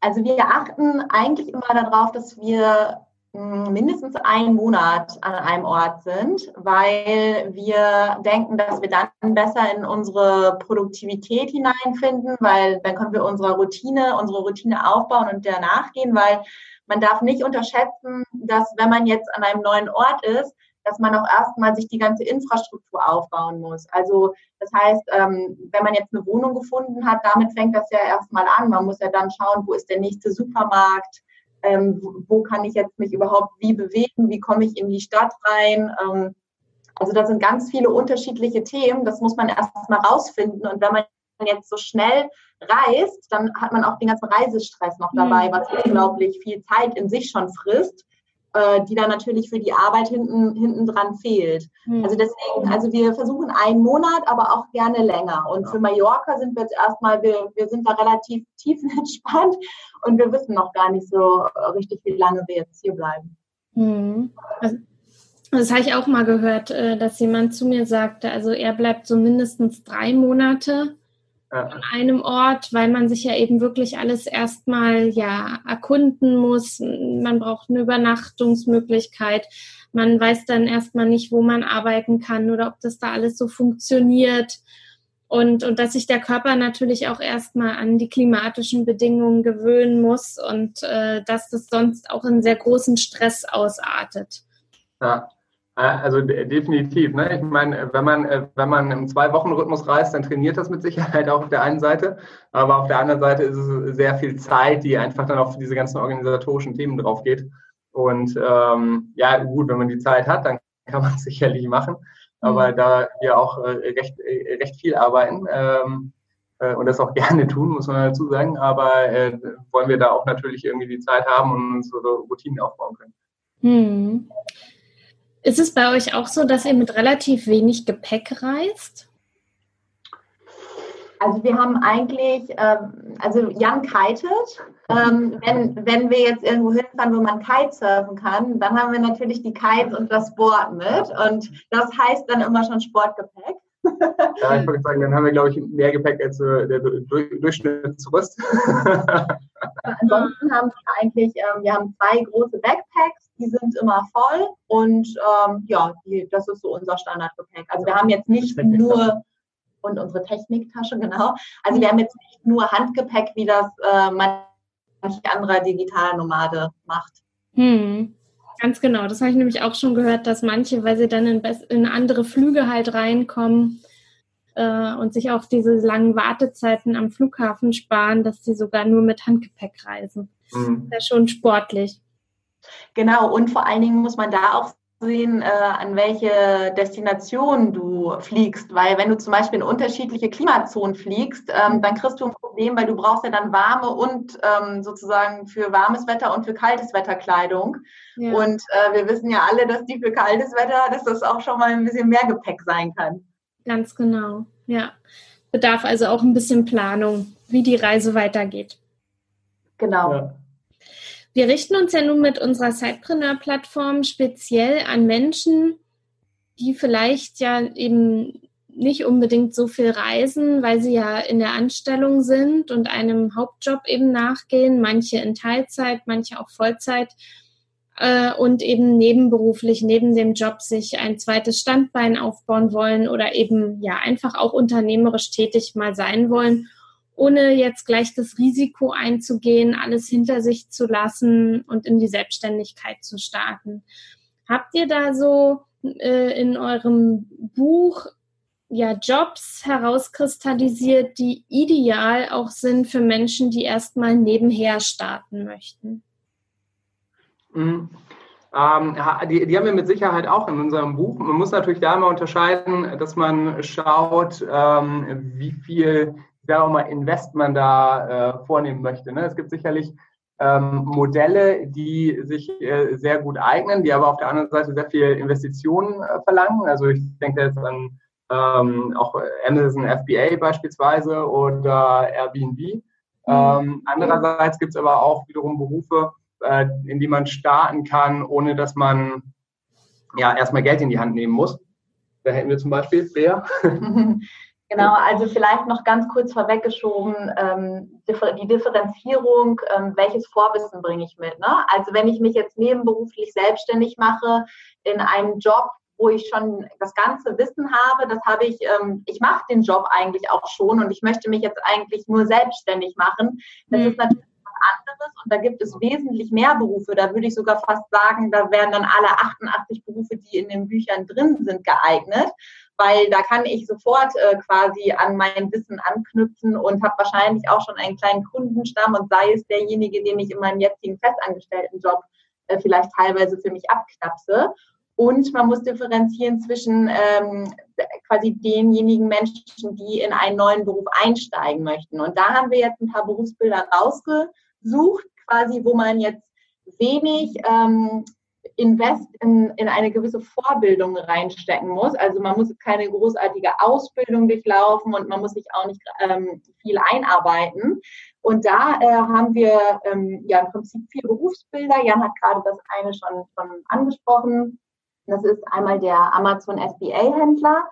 Also 0.00 0.24
wir 0.24 0.38
achten 0.44 1.02
eigentlich 1.10 1.48
immer 1.48 1.74
darauf, 1.74 2.12
dass 2.12 2.38
wir 2.38 3.06
hm, 3.32 3.72
mindestens 3.72 4.16
einen 4.16 4.54
Monat 4.54 5.18
an 5.20 5.34
einem 5.34 5.64
Ort 5.64 6.02
sind, 6.02 6.50
weil 6.56 7.50
wir 7.52 8.18
denken, 8.24 8.56
dass 8.56 8.80
wir 8.80 8.88
dann 8.88 9.34
besser 9.34 9.74
in 9.76 9.84
unsere 9.84 10.58
Produktivität 10.58 11.50
hineinfinden, 11.50 12.36
weil 12.40 12.80
dann 12.82 12.96
können 12.96 13.12
wir 13.12 13.24
unsere 13.24 13.56
Routine, 13.56 14.16
unsere 14.18 14.40
Routine 14.40 14.90
aufbauen 14.90 15.28
und 15.32 15.44
der 15.44 15.60
nachgehen, 15.60 16.14
weil 16.14 16.42
man 16.86 17.00
darf 17.00 17.22
nicht 17.22 17.44
unterschätzen, 17.44 18.24
dass 18.32 18.72
wenn 18.76 18.90
man 18.90 19.06
jetzt 19.06 19.32
an 19.36 19.44
einem 19.44 19.62
neuen 19.62 19.88
Ort 19.88 20.26
ist, 20.26 20.56
dass 20.84 20.98
man 20.98 21.14
auch 21.14 21.26
erstmal 21.28 21.74
sich 21.74 21.88
die 21.88 21.98
ganze 21.98 22.24
Infrastruktur 22.24 23.06
aufbauen 23.08 23.60
muss. 23.60 23.86
Also 23.92 24.34
das 24.58 24.70
heißt, 24.72 25.02
ähm, 25.12 25.58
wenn 25.72 25.84
man 25.84 25.94
jetzt 25.94 26.12
eine 26.12 26.26
Wohnung 26.26 26.54
gefunden 26.54 27.06
hat, 27.06 27.20
damit 27.24 27.52
fängt 27.52 27.74
das 27.74 27.88
ja 27.90 27.98
erstmal 28.06 28.46
an. 28.56 28.70
Man 28.70 28.86
muss 28.86 28.98
ja 29.00 29.08
dann 29.08 29.30
schauen, 29.30 29.66
wo 29.66 29.74
ist 29.74 29.88
der 29.88 30.00
nächste 30.00 30.32
Supermarkt, 30.32 31.22
ähm, 31.62 32.00
wo 32.28 32.42
kann 32.42 32.64
ich 32.64 32.74
jetzt 32.74 32.98
mich 32.98 33.12
überhaupt 33.12 33.52
wie 33.58 33.74
bewegen, 33.74 34.30
wie 34.30 34.40
komme 34.40 34.64
ich 34.64 34.76
in 34.76 34.88
die 34.88 35.00
Stadt 35.00 35.32
rein. 35.44 35.94
Ähm, 36.02 36.34
also 36.94 37.12
da 37.12 37.26
sind 37.26 37.40
ganz 37.40 37.70
viele 37.70 37.90
unterschiedliche 37.90 38.64
Themen, 38.64 39.04
das 39.04 39.20
muss 39.20 39.36
man 39.36 39.48
erstmal 39.48 40.00
rausfinden. 40.00 40.66
Und 40.66 40.80
wenn 40.80 40.92
man 40.92 41.04
jetzt 41.46 41.70
so 41.70 41.76
schnell 41.76 42.28
reist, 42.60 43.26
dann 43.30 43.50
hat 43.58 43.72
man 43.72 43.84
auch 43.84 43.98
den 43.98 44.08
ganzen 44.08 44.26
Reisestress 44.26 44.98
noch 44.98 45.10
dabei, 45.14 45.48
mhm. 45.48 45.52
was 45.52 45.84
unglaublich 45.84 46.38
viel 46.42 46.62
Zeit 46.64 46.96
in 46.96 47.08
sich 47.08 47.30
schon 47.30 47.52
frisst 47.54 48.04
äh, 48.52 48.84
die 48.84 48.94
dann 48.94 49.10
natürlich 49.10 49.48
für 49.48 49.60
die 49.60 49.72
Arbeit 49.72 50.08
hinten, 50.08 50.54
hinten 50.54 50.86
dran 50.86 51.14
fehlt. 51.16 51.68
Mhm. 51.86 52.04
Also 52.04 52.16
deswegen, 52.16 52.72
also 52.72 52.92
wir 52.92 53.14
versuchen 53.14 53.50
einen 53.50 53.82
Monat, 53.82 54.22
aber 54.26 54.52
auch 54.52 54.70
gerne 54.72 55.04
länger. 55.04 55.46
Und 55.50 55.68
für 55.68 55.78
Mallorca 55.78 56.36
sind 56.38 56.56
wir 56.56 56.62
jetzt 56.62 56.74
erstmal, 56.74 57.22
wir, 57.22 57.50
wir 57.54 57.68
sind 57.68 57.88
da 57.88 57.92
relativ 57.92 58.44
tiefenentspannt 58.56 59.56
und 60.02 60.18
wir 60.18 60.32
wissen 60.32 60.54
noch 60.54 60.72
gar 60.72 60.90
nicht 60.90 61.08
so 61.08 61.44
richtig, 61.74 62.00
wie 62.04 62.16
lange 62.16 62.42
wir 62.48 62.56
jetzt 62.56 62.80
hier 62.82 62.94
bleiben. 62.94 63.36
Mhm. 63.74 64.32
Also, 64.60 64.76
das 65.52 65.70
habe 65.70 65.80
ich 65.80 65.94
auch 65.94 66.06
mal 66.06 66.24
gehört, 66.24 66.70
äh, 66.70 66.96
dass 66.96 67.18
jemand 67.18 67.54
zu 67.54 67.66
mir 67.66 67.86
sagte, 67.86 68.30
also 68.30 68.50
er 68.50 68.72
bleibt 68.72 69.06
so 69.06 69.16
mindestens 69.16 69.82
drei 69.82 70.12
Monate 70.12 70.96
an 71.50 71.82
einem 71.92 72.20
Ort, 72.20 72.72
weil 72.72 72.88
man 72.88 73.08
sich 73.08 73.24
ja 73.24 73.34
eben 73.36 73.60
wirklich 73.60 73.98
alles 73.98 74.26
erstmal 74.26 75.08
ja 75.08 75.58
erkunden 75.66 76.36
muss. 76.36 76.78
Man 76.78 77.40
braucht 77.40 77.70
eine 77.70 77.80
Übernachtungsmöglichkeit. 77.80 79.46
Man 79.92 80.20
weiß 80.20 80.44
dann 80.46 80.68
erstmal 80.68 81.06
nicht, 81.06 81.32
wo 81.32 81.42
man 81.42 81.64
arbeiten 81.64 82.20
kann 82.20 82.50
oder 82.50 82.68
ob 82.68 82.80
das 82.80 82.98
da 82.98 83.12
alles 83.12 83.36
so 83.36 83.48
funktioniert. 83.48 84.60
Und, 85.26 85.62
und 85.64 85.78
dass 85.78 85.92
sich 85.92 86.06
der 86.06 86.20
Körper 86.20 86.56
natürlich 86.56 87.08
auch 87.08 87.20
erstmal 87.20 87.76
an 87.76 87.98
die 87.98 88.08
klimatischen 88.08 88.84
Bedingungen 88.84 89.42
gewöhnen 89.42 90.02
muss 90.02 90.38
und 90.38 90.82
äh, 90.82 91.22
dass 91.24 91.48
das 91.50 91.66
sonst 91.66 92.10
auch 92.10 92.24
in 92.24 92.42
sehr 92.42 92.56
großen 92.56 92.96
Stress 92.96 93.44
ausartet. 93.44 94.42
Ja, 95.00 95.28
also 95.80 96.20
definitiv. 96.20 97.14
Ne? 97.14 97.36
Ich 97.36 97.42
meine, 97.42 97.90
wenn 97.92 98.04
man, 98.04 98.24
äh, 98.24 98.46
wenn 98.54 98.68
man 98.68 98.90
im 98.90 99.08
Zwei-Wochen-Rhythmus 99.08 99.86
reist, 99.86 100.14
dann 100.14 100.22
trainiert 100.22 100.56
das 100.56 100.70
mit 100.70 100.82
Sicherheit 100.82 101.28
auch 101.28 101.42
auf 101.42 101.48
der 101.48 101.62
einen 101.62 101.80
Seite. 101.80 102.18
Aber 102.52 102.78
auf 102.78 102.88
der 102.88 102.98
anderen 102.98 103.20
Seite 103.20 103.44
ist 103.44 103.56
es 103.56 103.96
sehr 103.96 104.16
viel 104.16 104.36
Zeit, 104.36 104.84
die 104.84 104.98
einfach 104.98 105.26
dann 105.26 105.38
auf 105.38 105.58
diese 105.58 105.74
ganzen 105.74 105.98
organisatorischen 105.98 106.74
Themen 106.74 106.98
drauf 106.98 107.22
geht. 107.24 107.48
Und 107.92 108.36
ähm, 108.36 109.12
ja, 109.16 109.42
gut, 109.42 109.68
wenn 109.68 109.78
man 109.78 109.88
die 109.88 109.98
Zeit 109.98 110.26
hat, 110.26 110.44
dann 110.44 110.58
kann 110.86 111.02
man 111.02 111.14
es 111.14 111.22
sicherlich 111.24 111.66
machen. 111.68 111.96
Aber 112.40 112.72
mhm. 112.72 112.76
da 112.76 113.08
wir 113.20 113.38
auch 113.38 113.58
äh, 113.64 113.70
recht, 113.70 114.18
äh, 114.20 114.56
recht 114.60 114.80
viel 114.80 114.94
arbeiten 114.94 115.46
ähm, 115.50 116.12
äh, 116.58 116.74
und 116.74 116.86
das 116.86 117.00
auch 117.00 117.14
gerne 117.14 117.46
tun, 117.46 117.70
muss 117.70 117.86
man 117.86 118.08
dazu 118.08 118.28
sagen, 118.28 118.56
aber 118.56 119.08
äh, 119.08 119.38
wollen 119.72 119.88
wir 119.88 119.98
da 119.98 120.10
auch 120.10 120.26
natürlich 120.26 120.64
irgendwie 120.64 120.88
die 120.88 121.00
Zeit 121.00 121.26
haben 121.26 121.52
und 121.52 121.76
unsere 121.76 122.00
Routinen 122.00 122.60
aufbauen 122.60 122.96
können. 122.96 123.14
Hm. 123.60 124.30
Ist 125.42 125.58
es 125.58 125.72
bei 125.72 125.94
euch 125.94 126.14
auch 126.14 126.26
so, 126.26 126.44
dass 126.44 126.64
ihr 126.64 126.74
mit 126.74 126.94
relativ 126.94 127.46
wenig 127.46 127.86
Gepäck 127.86 128.42
reist? 128.42 129.08
Also 131.20 131.44
wir 131.44 131.54
haben 131.54 131.76
eigentlich, 131.82 132.50
ähm, 132.56 133.14
also 133.20 133.50
Jan 133.50 133.82
kitet. 133.82 134.58
Ähm, 134.88 135.38
wenn, 135.44 135.86
wenn 135.86 136.10
wir 136.10 136.20
jetzt 136.20 136.42
irgendwo 136.42 136.72
hinfahren, 136.72 137.14
wo 137.14 137.20
man 137.20 137.42
Kitesurfen 137.42 138.16
kann, 138.16 138.58
dann 138.58 138.80
haben 138.80 138.92
wir 138.92 138.98
natürlich 138.98 139.42
die 139.42 139.52
Kites 139.52 139.96
und 139.96 140.10
das 140.10 140.34
Board 140.34 140.72
mit. 140.72 141.10
Und 141.26 141.50
das 141.70 141.90
heißt 141.96 142.24
dann 142.28 142.40
immer 142.40 142.64
schon 142.64 142.80
Sportgepäck. 142.80 143.56
Ja, 144.42 144.60
ich 144.60 144.66
würde 144.66 144.80
sagen, 144.82 145.00
dann 145.00 145.14
haben 145.14 145.24
wir, 145.24 145.32
glaube 145.32 145.50
ich, 145.50 145.56
mehr 145.56 145.92
Gepäck 145.92 146.22
als 146.22 146.40
äh, 146.40 146.66
der 146.66 146.80
Durchschnittstourist. 146.80 148.38
Ansonsten 149.82 150.52
haben 150.52 150.68
wir 150.68 151.00
eigentlich, 151.00 151.32
ähm, 151.36 151.62
wir 151.62 151.72
haben 151.72 151.94
zwei 151.98 152.22
große 152.24 152.58
Backpacks, 152.58 153.29
die 153.40 153.48
sind 153.48 153.76
immer 153.80 154.06
voll 154.12 154.48
und 154.68 155.08
ähm, 155.48 155.64
ja, 155.66 155.92
die, 156.04 156.28
das 156.30 156.46
ist 156.48 156.62
so 156.62 156.74
unser 156.74 156.98
Standardgepäck. 156.98 157.66
Also 157.68 157.86
wir 157.86 157.94
haben 157.94 158.08
jetzt 158.08 158.28
nicht 158.28 158.56
nur 158.62 159.22
und 159.82 159.98
unsere 159.98 160.24
Techniktasche, 160.24 160.98
genau. 161.00 161.34
Also 161.62 161.80
wir 161.80 161.88
haben 161.88 161.98
jetzt 161.98 162.16
nicht 162.16 162.46
nur 162.46 162.70
Handgepäck, 162.70 163.30
wie 163.34 163.46
das 163.46 163.66
äh, 163.92 164.10
manch 164.10 164.42
anderer 165.24 165.60
Digitalnomade 165.60 166.68
macht. 166.84 167.12
Hm. 167.54 168.14
Ganz 168.60 168.80
genau, 168.82 169.08
das 169.08 169.22
habe 169.22 169.30
ich 169.30 169.36
nämlich 169.36 169.62
auch 169.62 169.74
schon 169.74 169.94
gehört, 169.94 170.26
dass 170.26 170.42
manche, 170.42 170.84
weil 170.84 170.98
sie 170.98 171.08
dann 171.08 171.26
in, 171.26 171.42
in 171.70 171.86
andere 171.86 172.24
Flüge 172.24 172.68
halt 172.68 172.92
reinkommen 172.92 173.82
äh, 174.54 174.94
und 174.94 175.14
sich 175.14 175.30
auch 175.30 175.46
diese 175.46 175.76
langen 175.76 176.14
Wartezeiten 176.14 176.94
am 176.94 177.10
Flughafen 177.10 177.72
sparen, 177.72 178.22
dass 178.22 178.44
sie 178.44 178.54
sogar 178.54 178.84
nur 178.84 179.00
mit 179.00 179.26
Handgepäck 179.26 179.86
reisen. 179.86 180.28
Mhm. 180.52 180.88
Das 180.90 180.98
ist 180.98 181.10
ja 181.10 181.16
schon 181.16 181.28
sportlich. 181.28 182.00
Genau, 182.94 183.32
und 183.32 183.50
vor 183.50 183.66
allen 183.66 183.82
Dingen 183.82 183.98
muss 183.98 184.16
man 184.16 184.30
da 184.30 184.54
auch 184.54 184.74
sehen, 185.00 185.40
äh, 185.40 185.46
an 185.46 185.96
welche 185.96 186.74
Destination 186.76 187.72
du 187.72 188.20
fliegst. 188.20 188.72
Weil 188.74 188.98
wenn 188.98 189.08
du 189.08 189.16
zum 189.16 189.32
Beispiel 189.32 189.60
in 189.60 189.62
unterschiedliche 189.62 190.28
Klimazonen 190.28 190.94
fliegst, 190.94 191.48
ähm, 191.48 191.80
dann 191.80 191.94
kriegst 191.94 192.20
du 192.20 192.26
ein 192.26 192.34
Problem, 192.34 192.76
weil 192.76 192.84
du 192.84 192.94
brauchst 192.94 193.24
ja 193.24 193.30
dann 193.30 193.50
warme 193.50 193.88
und 193.88 194.38
ähm, 194.42 194.82
sozusagen 194.82 195.46
für 195.46 195.72
warmes 195.72 196.06
Wetter 196.06 196.34
und 196.34 196.44
für 196.44 196.52
kaltes 196.52 196.92
Wetter 196.92 197.14
Kleidung. 197.14 197.78
Ja. 198.16 198.32
Und 198.34 198.62
äh, 198.68 198.94
wir 198.94 199.08
wissen 199.08 199.30
ja 199.30 199.46
alle, 199.50 199.66
dass 199.66 199.84
die 199.86 199.98
für 199.98 200.12
kaltes 200.12 200.52
Wetter, 200.52 200.90
dass 200.90 201.04
das 201.04 201.22
auch 201.22 201.40
schon 201.40 201.58
mal 201.58 201.70
ein 201.70 201.84
bisschen 201.84 202.08
mehr 202.08 202.26
Gepäck 202.28 202.60
sein 202.66 202.94
kann. 202.94 203.24
Ganz 203.64 203.94
genau, 203.94 204.44
ja. 204.66 204.92
Bedarf 205.50 205.84
also 205.84 206.06
auch 206.06 206.22
ein 206.22 206.34
bisschen 206.34 206.64
Planung, 206.64 207.34
wie 207.48 207.62
die 207.62 207.74
Reise 207.74 208.14
weitergeht. 208.14 208.78
Genau. 209.78 210.12
Ja. 210.12 210.34
Wir 211.32 211.46
richten 211.46 211.76
uns 211.76 211.92
ja 211.92 212.02
nun 212.02 212.20
mit 212.20 212.40
unserer 212.40 212.72
Sidepreneur-Plattform 212.72 214.02
speziell 214.02 214.80
an 214.86 215.06
Menschen, 215.06 215.76
die 216.58 216.74
vielleicht 216.74 217.38
ja 217.38 217.60
eben 217.74 218.42
nicht 218.68 219.04
unbedingt 219.04 219.54
so 219.54 219.66
viel 219.66 219.90
reisen, 219.90 220.62
weil 220.62 220.80
sie 220.80 220.92
ja 220.92 221.18
in 221.18 221.38
der 221.38 221.52
Anstellung 221.52 222.22
sind 222.22 222.70
und 222.70 222.88
einem 222.88 223.36
Hauptjob 223.36 223.80
eben 223.86 224.10
nachgehen, 224.10 224.80
manche 224.80 225.18
in 225.18 225.34
Teilzeit, 225.34 226.02
manche 226.06 226.40
auch 226.40 226.50
Vollzeit 226.50 227.12
äh, 227.96 228.32
und 228.32 228.62
eben 228.62 228.96
nebenberuflich 228.96 229.82
neben 229.82 230.16
dem 230.16 230.34
Job 230.34 230.62
sich 230.62 230.98
ein 230.98 231.18
zweites 231.18 231.60
Standbein 231.60 232.16
aufbauen 232.16 232.72
wollen 232.72 233.08
oder 233.08 233.34
eben 233.34 233.82
ja 233.82 233.98
einfach 234.02 234.34
auch 234.34 234.52
unternehmerisch 234.52 235.30
tätig 235.30 235.74
mal 235.74 235.94
sein 235.94 236.30
wollen 236.30 236.68
ohne 237.20 237.52
jetzt 237.52 237.84
gleich 237.84 238.14
das 238.14 238.38
Risiko 238.38 238.92
einzugehen, 238.92 239.74
alles 239.74 240.08
hinter 240.08 240.40
sich 240.40 240.70
zu 240.70 240.86
lassen 240.86 241.60
und 241.68 241.84
in 241.84 241.98
die 241.98 242.08
Selbstständigkeit 242.08 243.04
zu 243.04 243.18
starten. 243.18 243.82
Habt 244.48 244.74
ihr 244.74 244.88
da 244.88 245.12
so 245.12 245.60
äh, 245.82 246.40
in 246.40 246.56
eurem 246.56 247.26
Buch 247.54 248.06
ja 248.70 248.92
Jobs 248.92 249.66
herauskristallisiert, 249.66 251.18
die 251.18 251.44
ideal 251.50 252.30
auch 252.30 252.48
sind 252.48 252.86
für 252.86 253.00
Menschen, 253.02 253.50
die 253.50 253.64
erstmal 253.64 254.16
nebenher 254.16 254.80
starten 254.80 255.44
möchten? 255.44 256.02
Mhm. 257.52 257.90
Ähm, 258.52 258.96
die, 259.28 259.46
die, 259.46 259.56
haben 259.58 259.66
wir 259.66 259.74
mit 259.74 259.86
Sicherheit 259.86 260.26
auch 260.26 260.48
in 260.48 260.58
unserem 260.58 260.96
Buch. 260.96 261.18
Man 261.18 261.36
muss 261.36 261.50
natürlich 261.50 261.80
da 261.80 261.96
mal 261.96 262.06
unterscheiden, 262.08 262.98
dass 262.98 263.14
man 263.14 263.62
schaut, 263.62 264.42
ähm, 264.50 265.34
wie 265.34 265.52
viel 265.52 266.14
sage 266.46 266.70
mal, 266.70 266.82
Invest 266.82 267.34
man 267.34 267.54
da 267.54 268.08
äh, 268.40 268.46
vornehmen 268.46 268.82
möchte. 268.82 269.12
Ne? 269.12 269.24
Es 269.24 269.36
gibt 269.36 269.50
sicherlich 269.50 269.92
ähm, 270.40 270.84
Modelle, 270.86 271.66
die 271.66 272.18
sich 272.24 272.50
äh, 272.62 272.96
sehr 272.96 273.18
gut 273.18 273.36
eignen, 273.38 273.84
die 273.84 273.92
aber 273.92 274.08
auf 274.08 274.16
der 274.16 274.28
anderen 274.28 274.48
Seite 274.48 274.72
sehr 274.72 274.90
viel 274.90 275.12
Investitionen 275.12 276.02
äh, 276.02 276.20
verlangen. 276.24 276.66
Also 276.66 276.86
ich 276.88 277.02
denke 277.18 277.42
jetzt 277.42 277.58
an 277.58 277.90
ähm, 278.30 278.96
auch 278.96 279.14
Amazon 279.46 279.84
FBA 279.84 280.36
beispielsweise 280.38 281.28
oder 281.28 282.08
Airbnb. 282.10 282.58
Mhm. 282.58 282.82
Ähm, 283.26 283.82
andererseits 283.84 284.58
gibt 284.58 284.70
es 284.70 284.76
aber 284.76 285.02
auch 285.02 285.28
wiederum 285.28 285.58
Berufe, 285.58 286.12
äh, 286.42 286.66
in 286.86 287.00
die 287.00 287.08
man 287.08 287.26
starten 287.26 287.84
kann, 287.84 288.24
ohne 288.24 288.56
dass 288.56 288.74
man 288.74 289.22
ja 290.16 290.36
erstmal 290.36 290.62
Geld 290.62 290.80
in 290.80 290.88
die 290.88 290.98
Hand 290.98 291.14
nehmen 291.14 291.32
muss. 291.32 291.58
Da 292.24 292.32
hätten 292.32 292.48
wir 292.48 292.58
zum 292.58 292.70
Beispiel 292.70 293.10
Bea. 293.12 293.44
Genau, 294.70 294.94
also 294.94 295.26
vielleicht 295.26 295.66
noch 295.66 295.82
ganz 295.82 296.06
kurz 296.08 296.32
vorweggeschoben, 296.32 297.32
ähm, 297.36 298.00
die 298.06 298.46
Differenzierung, 298.46 299.60
ähm, 299.76 299.94
welches 299.96 300.28
Vorwissen 300.28 300.80
bringe 300.80 301.04
ich 301.04 301.18
mit. 301.18 301.36
Ne? 301.40 301.66
Also 301.74 301.92
wenn 301.92 302.06
ich 302.06 302.20
mich 302.20 302.34
jetzt 302.34 302.56
nebenberuflich 302.56 303.32
selbstständig 303.32 303.96
mache 303.98 304.44
in 304.84 305.00
einem 305.00 305.40
Job, 305.40 305.70
wo 305.98 306.08
ich 306.08 306.30
schon 306.32 306.68
das 306.78 306.94
ganze 306.94 307.36
Wissen 307.36 307.68
habe, 307.72 308.06
das 308.06 308.20
habe 308.24 308.44
ich, 308.44 308.58
ähm, 308.60 309.02
ich 309.06 309.18
mache 309.20 309.42
den 309.50 309.62
Job 309.62 309.88
eigentlich 309.90 310.30
auch 310.30 310.46
schon 310.46 310.80
und 310.80 310.92
ich 310.92 311.02
möchte 311.02 311.28
mich 311.28 311.42
jetzt 311.42 311.60
eigentlich 311.64 312.06
nur 312.06 312.26
selbstständig 312.26 312.94
machen. 312.96 313.40
Das 313.70 313.80
mhm. 313.80 313.86
ist 313.88 313.98
natürlich 313.98 314.24
was 314.44 314.54
anderes 314.70 315.14
und 315.24 315.32
da 315.32 315.36
gibt 315.38 315.60
es 315.62 315.74
wesentlich 315.80 316.30
mehr 316.30 316.54
Berufe. 316.54 316.94
Da 316.94 317.12
würde 317.12 317.26
ich 317.26 317.34
sogar 317.34 317.58
fast 317.58 317.90
sagen, 317.90 318.30
da 318.30 318.48
wären 318.52 318.70
dann 318.70 318.84
alle 318.84 319.10
88 319.10 319.84
Berufe, 319.84 320.16
die 320.16 320.38
in 320.38 320.48
den 320.48 320.68
Büchern 320.68 321.08
drin 321.08 321.38
sind, 321.44 321.64
geeignet 321.64 322.30
weil 322.80 323.10
da 323.10 323.20
kann 323.20 323.44
ich 323.44 323.66
sofort 323.66 324.10
äh, 324.16 324.36
quasi 324.38 324.90
an 324.92 325.14
mein 325.16 325.52
Wissen 325.52 325.78
anknüpfen 325.80 326.56
und 326.56 326.82
habe 326.82 326.94
wahrscheinlich 326.96 327.46
auch 327.50 327.62
schon 327.64 327.76
einen 327.76 327.98
kleinen 327.98 328.24
Kundenstamm 328.24 328.94
und 328.94 329.10
sei 329.10 329.34
es 329.34 329.46
derjenige, 329.46 330.02
den 330.02 330.18
ich 330.18 330.30
in 330.30 330.38
meinem 330.38 330.60
jetzigen 330.60 330.98
festangestellten 330.98 331.78
Job 331.80 332.00
äh, 332.46 332.58
vielleicht 332.58 332.90
teilweise 332.96 333.36
für 333.36 333.50
mich 333.50 333.68
abknapse. 333.68 334.54
Und 334.96 335.30
man 335.34 335.46
muss 335.46 335.62
differenzieren 335.62 336.40
zwischen 336.40 336.88
ähm, 336.88 337.52
quasi 338.08 338.32
denjenigen 338.32 339.08
Menschen, 339.08 339.76
die 339.76 340.00
in 340.00 340.12
einen 340.12 340.36
neuen 340.36 340.64
Beruf 340.64 340.84
einsteigen 341.02 341.62
möchten. 341.62 342.00
Und 342.00 342.16
da 342.16 342.34
haben 342.34 342.50
wir 342.50 342.58
jetzt 342.58 342.80
ein 342.80 342.92
paar 342.92 343.06
Berufsbilder 343.06 343.66
rausgesucht, 343.78 345.06
quasi, 345.26 345.62
wo 345.64 345.74
man 345.74 346.00
jetzt 346.00 346.22
wenig 346.78 347.34
ähm, 347.46 348.04
Invest 348.56 349.08
in, 349.20 349.50
in 349.56 349.68
eine 349.68 349.90
gewisse 349.90 350.20
Vorbildung 350.20 350.96
reinstecken 350.96 351.68
muss. 351.68 351.94
Also 351.94 352.20
man 352.20 352.36
muss 352.36 352.56
keine 352.58 352.88
großartige 352.88 353.60
Ausbildung 353.60 354.28
durchlaufen 354.28 354.94
und 354.94 355.08
man 355.08 355.20
muss 355.20 355.32
sich 355.32 355.46
auch 355.52 355.66
nicht 355.66 355.80
ähm, 356.00 356.42
viel 356.60 356.78
einarbeiten. 356.90 357.80
Und 358.22 358.44
da 358.44 358.78
äh, 358.80 358.86
haben 358.86 359.34
wir 359.34 359.80
ähm, 359.84 360.24
ja 360.26 360.40
im 360.40 360.52
Prinzip 360.52 360.82
vier 360.90 361.02
Berufsbilder. 361.02 361.84
Jan 361.84 362.02
hat 362.02 362.12
gerade 362.20 362.42
das 362.44 362.58
eine 362.78 362.92
schon, 362.94 363.24
schon 363.38 363.62
angesprochen. 363.68 364.58
Das 365.06 365.24
ist 365.24 365.42
einmal 365.50 365.78
der 365.78 366.14
Amazon 366.14 366.58
FBA-Händler. 366.58 367.68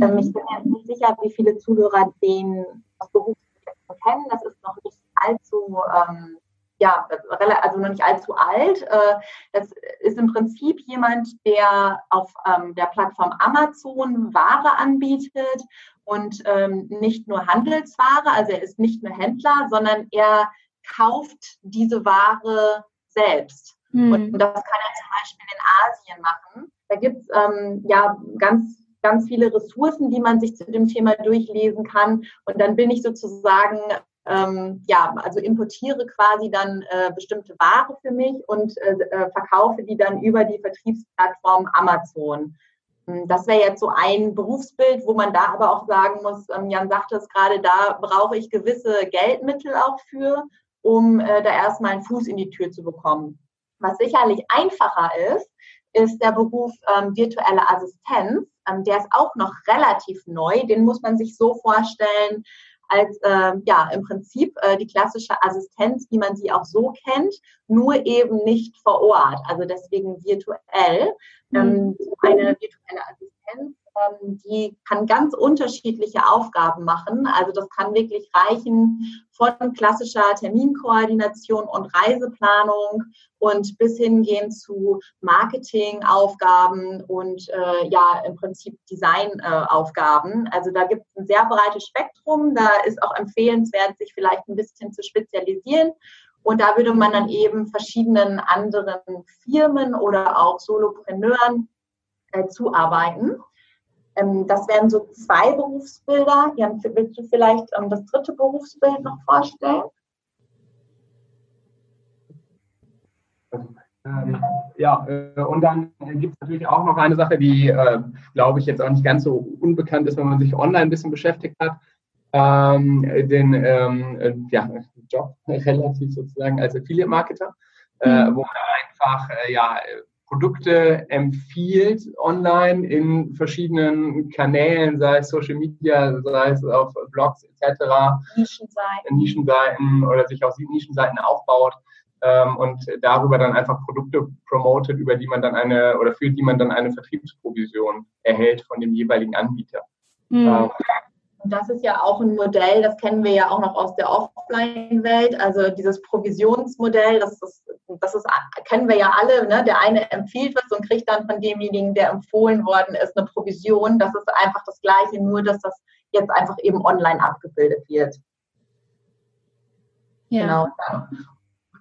Ähm, 0.00 0.18
ich 0.18 0.32
bin 0.32 0.42
jetzt 0.56 0.66
nicht 0.66 0.86
sicher, 0.86 1.16
wie 1.22 1.30
viele 1.30 1.56
Zuhörer 1.58 2.12
den 2.22 2.64
das 2.98 3.10
Berufsbild 3.10 3.76
kennen. 4.04 4.26
Das 4.30 4.44
ist 4.44 4.62
noch 4.62 4.76
nicht 4.84 4.98
allzu 5.14 5.78
ähm, 5.94 6.38
ja, 6.82 7.06
also 7.62 7.78
noch 7.78 7.90
nicht 7.90 8.02
allzu 8.02 8.34
alt. 8.34 8.82
Äh, 8.82 9.14
das 9.52 9.70
ist 10.00 10.18
im 10.18 10.32
Prinzip 10.32 10.80
jemand, 10.86 11.28
der 11.46 12.02
auf 12.10 12.34
ähm, 12.44 12.74
der 12.74 12.86
Plattform 12.86 13.32
Amazon 13.38 14.34
Ware 14.34 14.76
anbietet 14.78 15.62
und 16.02 16.42
ähm, 16.44 16.88
nicht 16.88 17.28
nur 17.28 17.46
Handelsware, 17.46 18.26
also 18.32 18.50
er 18.50 18.62
ist 18.62 18.80
nicht 18.80 19.00
nur 19.00 19.16
Händler, 19.16 19.68
sondern 19.70 20.08
er 20.10 20.50
kauft 20.96 21.58
diese 21.62 22.04
Ware 22.04 22.84
selbst. 23.06 23.76
Mhm. 23.92 24.12
Und 24.12 24.38
das 24.38 24.52
kann 24.52 24.80
er 24.84 24.94
zum 24.98 25.10
Beispiel 25.20 25.46
in 25.52 25.62
Asien 25.86 26.22
machen. 26.22 26.72
Da 26.88 26.96
gibt 26.96 27.20
es 27.20 27.28
ähm, 27.32 27.84
ja 27.86 28.18
ganz 28.38 28.82
ganz 29.04 29.26
viele 29.26 29.52
Ressourcen, 29.52 30.10
die 30.10 30.20
man 30.20 30.38
sich 30.38 30.56
zu 30.56 30.64
dem 30.64 30.86
Thema 30.86 31.16
durchlesen 31.16 31.84
kann. 31.84 32.24
Und 32.44 32.60
dann 32.60 32.76
bin 32.76 32.88
ich 32.90 33.02
sozusagen 33.02 33.80
ähm, 34.26 34.82
ja, 34.86 35.14
also 35.22 35.40
importiere 35.40 36.06
quasi 36.06 36.50
dann 36.50 36.82
äh, 36.90 37.10
bestimmte 37.14 37.54
Ware 37.58 37.96
für 38.02 38.12
mich 38.12 38.36
und 38.48 38.76
äh, 38.78 38.92
äh 39.10 39.30
verkaufe 39.30 39.82
die 39.82 39.96
dann 39.96 40.22
über 40.22 40.44
die 40.44 40.60
Vertriebsplattform 40.60 41.68
Amazon. 41.72 42.56
Hm, 43.06 43.26
das 43.26 43.46
wäre 43.46 43.60
jetzt 43.60 43.80
so 43.80 43.88
ein 43.88 44.34
Berufsbild, 44.34 45.04
wo 45.06 45.14
man 45.14 45.32
da 45.32 45.52
aber 45.54 45.72
auch 45.72 45.86
sagen 45.86 46.22
muss, 46.22 46.46
ähm, 46.50 46.70
Jan 46.70 46.88
sagte 46.88 47.16
es 47.16 47.28
gerade, 47.28 47.60
da 47.60 47.98
brauche 48.00 48.36
ich 48.36 48.50
gewisse 48.50 49.06
Geldmittel 49.10 49.74
auch 49.74 49.98
für, 50.08 50.44
um 50.82 51.18
äh, 51.18 51.42
da 51.42 51.50
erstmal 51.50 51.92
einen 51.92 52.04
Fuß 52.04 52.28
in 52.28 52.36
die 52.36 52.50
Tür 52.50 52.70
zu 52.70 52.82
bekommen. 52.82 53.38
Was 53.80 53.98
sicherlich 53.98 54.44
einfacher 54.48 55.10
ist, 55.34 55.50
ist 55.94 56.22
der 56.22 56.32
Beruf 56.32 56.72
ähm, 56.96 57.16
virtuelle 57.16 57.68
Assistenz. 57.68 58.48
Ähm, 58.68 58.84
der 58.84 58.98
ist 58.98 59.08
auch 59.10 59.34
noch 59.34 59.52
relativ 59.66 60.22
neu. 60.26 60.64
Den 60.66 60.84
muss 60.84 61.02
man 61.02 61.18
sich 61.18 61.36
so 61.36 61.56
vorstellen, 61.56 62.44
als 62.88 63.16
äh, 63.22 63.52
ja 63.64 63.90
im 63.92 64.02
Prinzip 64.02 64.56
äh, 64.62 64.76
die 64.76 64.86
klassische 64.86 65.40
Assistenz, 65.42 66.06
wie 66.10 66.18
man 66.18 66.36
sie 66.36 66.50
auch 66.50 66.64
so 66.64 66.92
kennt, 67.04 67.34
nur 67.68 68.04
eben 68.06 68.44
nicht 68.44 68.76
vor 68.82 69.00
Ort, 69.00 69.40
also 69.46 69.64
deswegen 69.64 70.22
virtuell. 70.24 71.12
Mhm. 71.50 71.58
Ähm, 71.58 71.96
eine 72.22 72.56
virtuelle 72.60 73.02
Assistenz 73.08 73.76
die 74.22 74.76
kann 74.88 75.06
ganz 75.06 75.34
unterschiedliche 75.34 76.26
Aufgaben 76.26 76.84
machen. 76.84 77.26
Also 77.26 77.52
das 77.52 77.68
kann 77.70 77.94
wirklich 77.94 78.30
reichen 78.34 79.24
von 79.32 79.72
klassischer 79.74 80.34
Terminkoordination 80.38 81.64
und 81.64 81.90
Reiseplanung 81.94 83.04
und 83.38 83.76
bis 83.78 83.98
hingehen 83.98 84.50
zu 84.50 85.00
Marketingaufgaben 85.20 87.02
und 87.04 87.48
äh, 87.48 87.88
ja 87.88 88.22
im 88.26 88.36
Prinzip 88.36 88.78
Designaufgaben. 88.90 90.46
Äh, 90.46 90.50
also 90.52 90.70
da 90.70 90.84
gibt 90.84 91.02
es 91.02 91.22
ein 91.22 91.26
sehr 91.26 91.44
breites 91.46 91.84
Spektrum. 91.84 92.54
Da 92.54 92.68
ist 92.86 93.02
auch 93.02 93.14
empfehlenswert, 93.16 93.98
sich 93.98 94.12
vielleicht 94.14 94.48
ein 94.48 94.56
bisschen 94.56 94.92
zu 94.92 95.02
spezialisieren. 95.02 95.92
Und 96.44 96.60
da 96.60 96.76
würde 96.76 96.92
man 96.92 97.12
dann 97.12 97.28
eben 97.28 97.68
verschiedenen 97.68 98.40
anderen 98.40 99.24
Firmen 99.44 99.94
oder 99.94 100.38
auch 100.40 100.58
Solopreneuren 100.58 101.68
äh, 102.32 102.46
zuarbeiten. 102.48 103.40
Ähm, 104.16 104.46
das 104.46 104.68
wären 104.68 104.90
so 104.90 105.08
zwei 105.12 105.52
Berufsbilder. 105.52 106.52
Jan, 106.56 106.82
willst 106.82 107.18
du 107.18 107.22
vielleicht 107.24 107.66
ähm, 107.78 107.88
das 107.88 108.04
dritte 108.06 108.32
Berufsbild 108.32 109.02
noch 109.02 109.18
vorstellen? 109.24 109.84
Ja, 114.76 115.06
äh, 115.08 115.40
und 115.40 115.60
dann 115.60 115.92
gibt 116.14 116.34
es 116.34 116.40
natürlich 116.40 116.66
auch 116.66 116.84
noch 116.84 116.96
eine 116.96 117.14
Sache, 117.14 117.38
die, 117.38 117.68
äh, 117.68 118.00
glaube 118.34 118.58
ich, 118.58 118.66
jetzt 118.66 118.82
auch 118.82 118.90
nicht 118.90 119.04
ganz 119.04 119.24
so 119.24 119.36
unbekannt 119.60 120.08
ist, 120.08 120.16
wenn 120.16 120.28
man 120.28 120.40
sich 120.40 120.54
online 120.54 120.82
ein 120.82 120.90
bisschen 120.90 121.10
beschäftigt 121.10 121.56
hat. 121.60 121.78
Ähm, 122.34 123.02
den 123.28 123.52
äh, 123.52 124.34
ja, 124.50 124.68
Job 125.10 125.36
relativ 125.46 126.14
sozusagen 126.14 126.60
als 126.60 126.74
Affiliate-Marketer, 126.74 127.54
mhm. 128.02 128.34
wo 128.34 128.40
man 128.40 128.56
einfach 128.88 129.28
ja, 129.50 129.76
Produkte 130.32 131.06
empfiehlt 131.10 132.02
online 132.16 132.86
in 132.86 133.34
verschiedenen 133.34 134.30
Kanälen, 134.30 134.98
sei 134.98 135.18
es 135.18 135.28
Social 135.28 135.56
Media, 135.56 136.18
sei 136.22 136.48
es 136.48 136.64
auf 136.64 136.94
Blogs 137.10 137.44
etc. 137.44 137.82
Nischenseiten. 138.34 139.16
Nischenseiten 139.16 140.04
oder 140.04 140.26
sich 140.26 140.42
auf 140.42 140.56
Nischenseiten 140.56 141.18
aufbaut 141.18 141.74
ähm, 142.22 142.56
und 142.56 142.82
darüber 143.02 143.36
dann 143.36 143.52
einfach 143.52 143.84
Produkte 143.84 144.26
promotet, 144.48 144.98
über 144.98 145.16
die 145.16 145.26
man 145.26 145.42
dann 145.42 145.54
eine 145.54 145.98
oder 145.98 146.14
für 146.14 146.30
die 146.30 146.42
man 146.42 146.58
dann 146.58 146.72
eine 146.72 146.92
Vertriebsprovision 146.92 148.06
erhält 148.22 148.62
von 148.62 148.80
dem 148.80 148.94
jeweiligen 148.94 149.36
Anbieter. 149.36 149.82
Mhm. 150.30 150.48
Ähm, 150.48 150.70
das 151.44 151.68
ist 151.68 151.84
ja 151.84 152.00
auch 152.00 152.20
ein 152.20 152.36
Modell, 152.36 152.82
das 152.82 152.96
kennen 152.96 153.22
wir 153.22 153.32
ja 153.32 153.50
auch 153.50 153.60
noch 153.60 153.74
aus 153.74 153.94
der 153.96 154.08
Offline-Welt. 154.08 155.38
Also 155.40 155.70
dieses 155.70 156.00
Provisionsmodell, 156.02 157.18
das, 157.18 157.38
das, 157.40 157.62
das 158.02 158.14
ist, 158.14 158.26
kennen 158.64 158.88
wir 158.88 158.96
ja 158.96 159.12
alle. 159.20 159.46
Ne? 159.46 159.64
Der 159.64 159.80
eine 159.80 160.10
empfiehlt 160.10 160.56
was 160.56 160.76
und 160.76 160.86
kriegt 160.88 161.08
dann 161.08 161.26
von 161.26 161.40
demjenigen, 161.40 161.94
der 161.94 162.10
empfohlen 162.10 162.66
worden 162.66 162.94
ist, 162.96 163.16
eine 163.16 163.26
Provision. 163.26 163.98
Das 163.98 164.14
ist 164.14 164.28
einfach 164.42 164.62
das 164.66 164.80
Gleiche, 164.80 165.22
nur 165.22 165.42
dass 165.42 165.60
das 165.60 165.80
jetzt 166.10 166.30
einfach 166.30 166.56
eben 166.62 166.84
online 166.84 167.22
abgebildet 167.22 167.88
wird. 167.88 168.16
Ja. 170.28 170.42
Genau. 170.42 170.68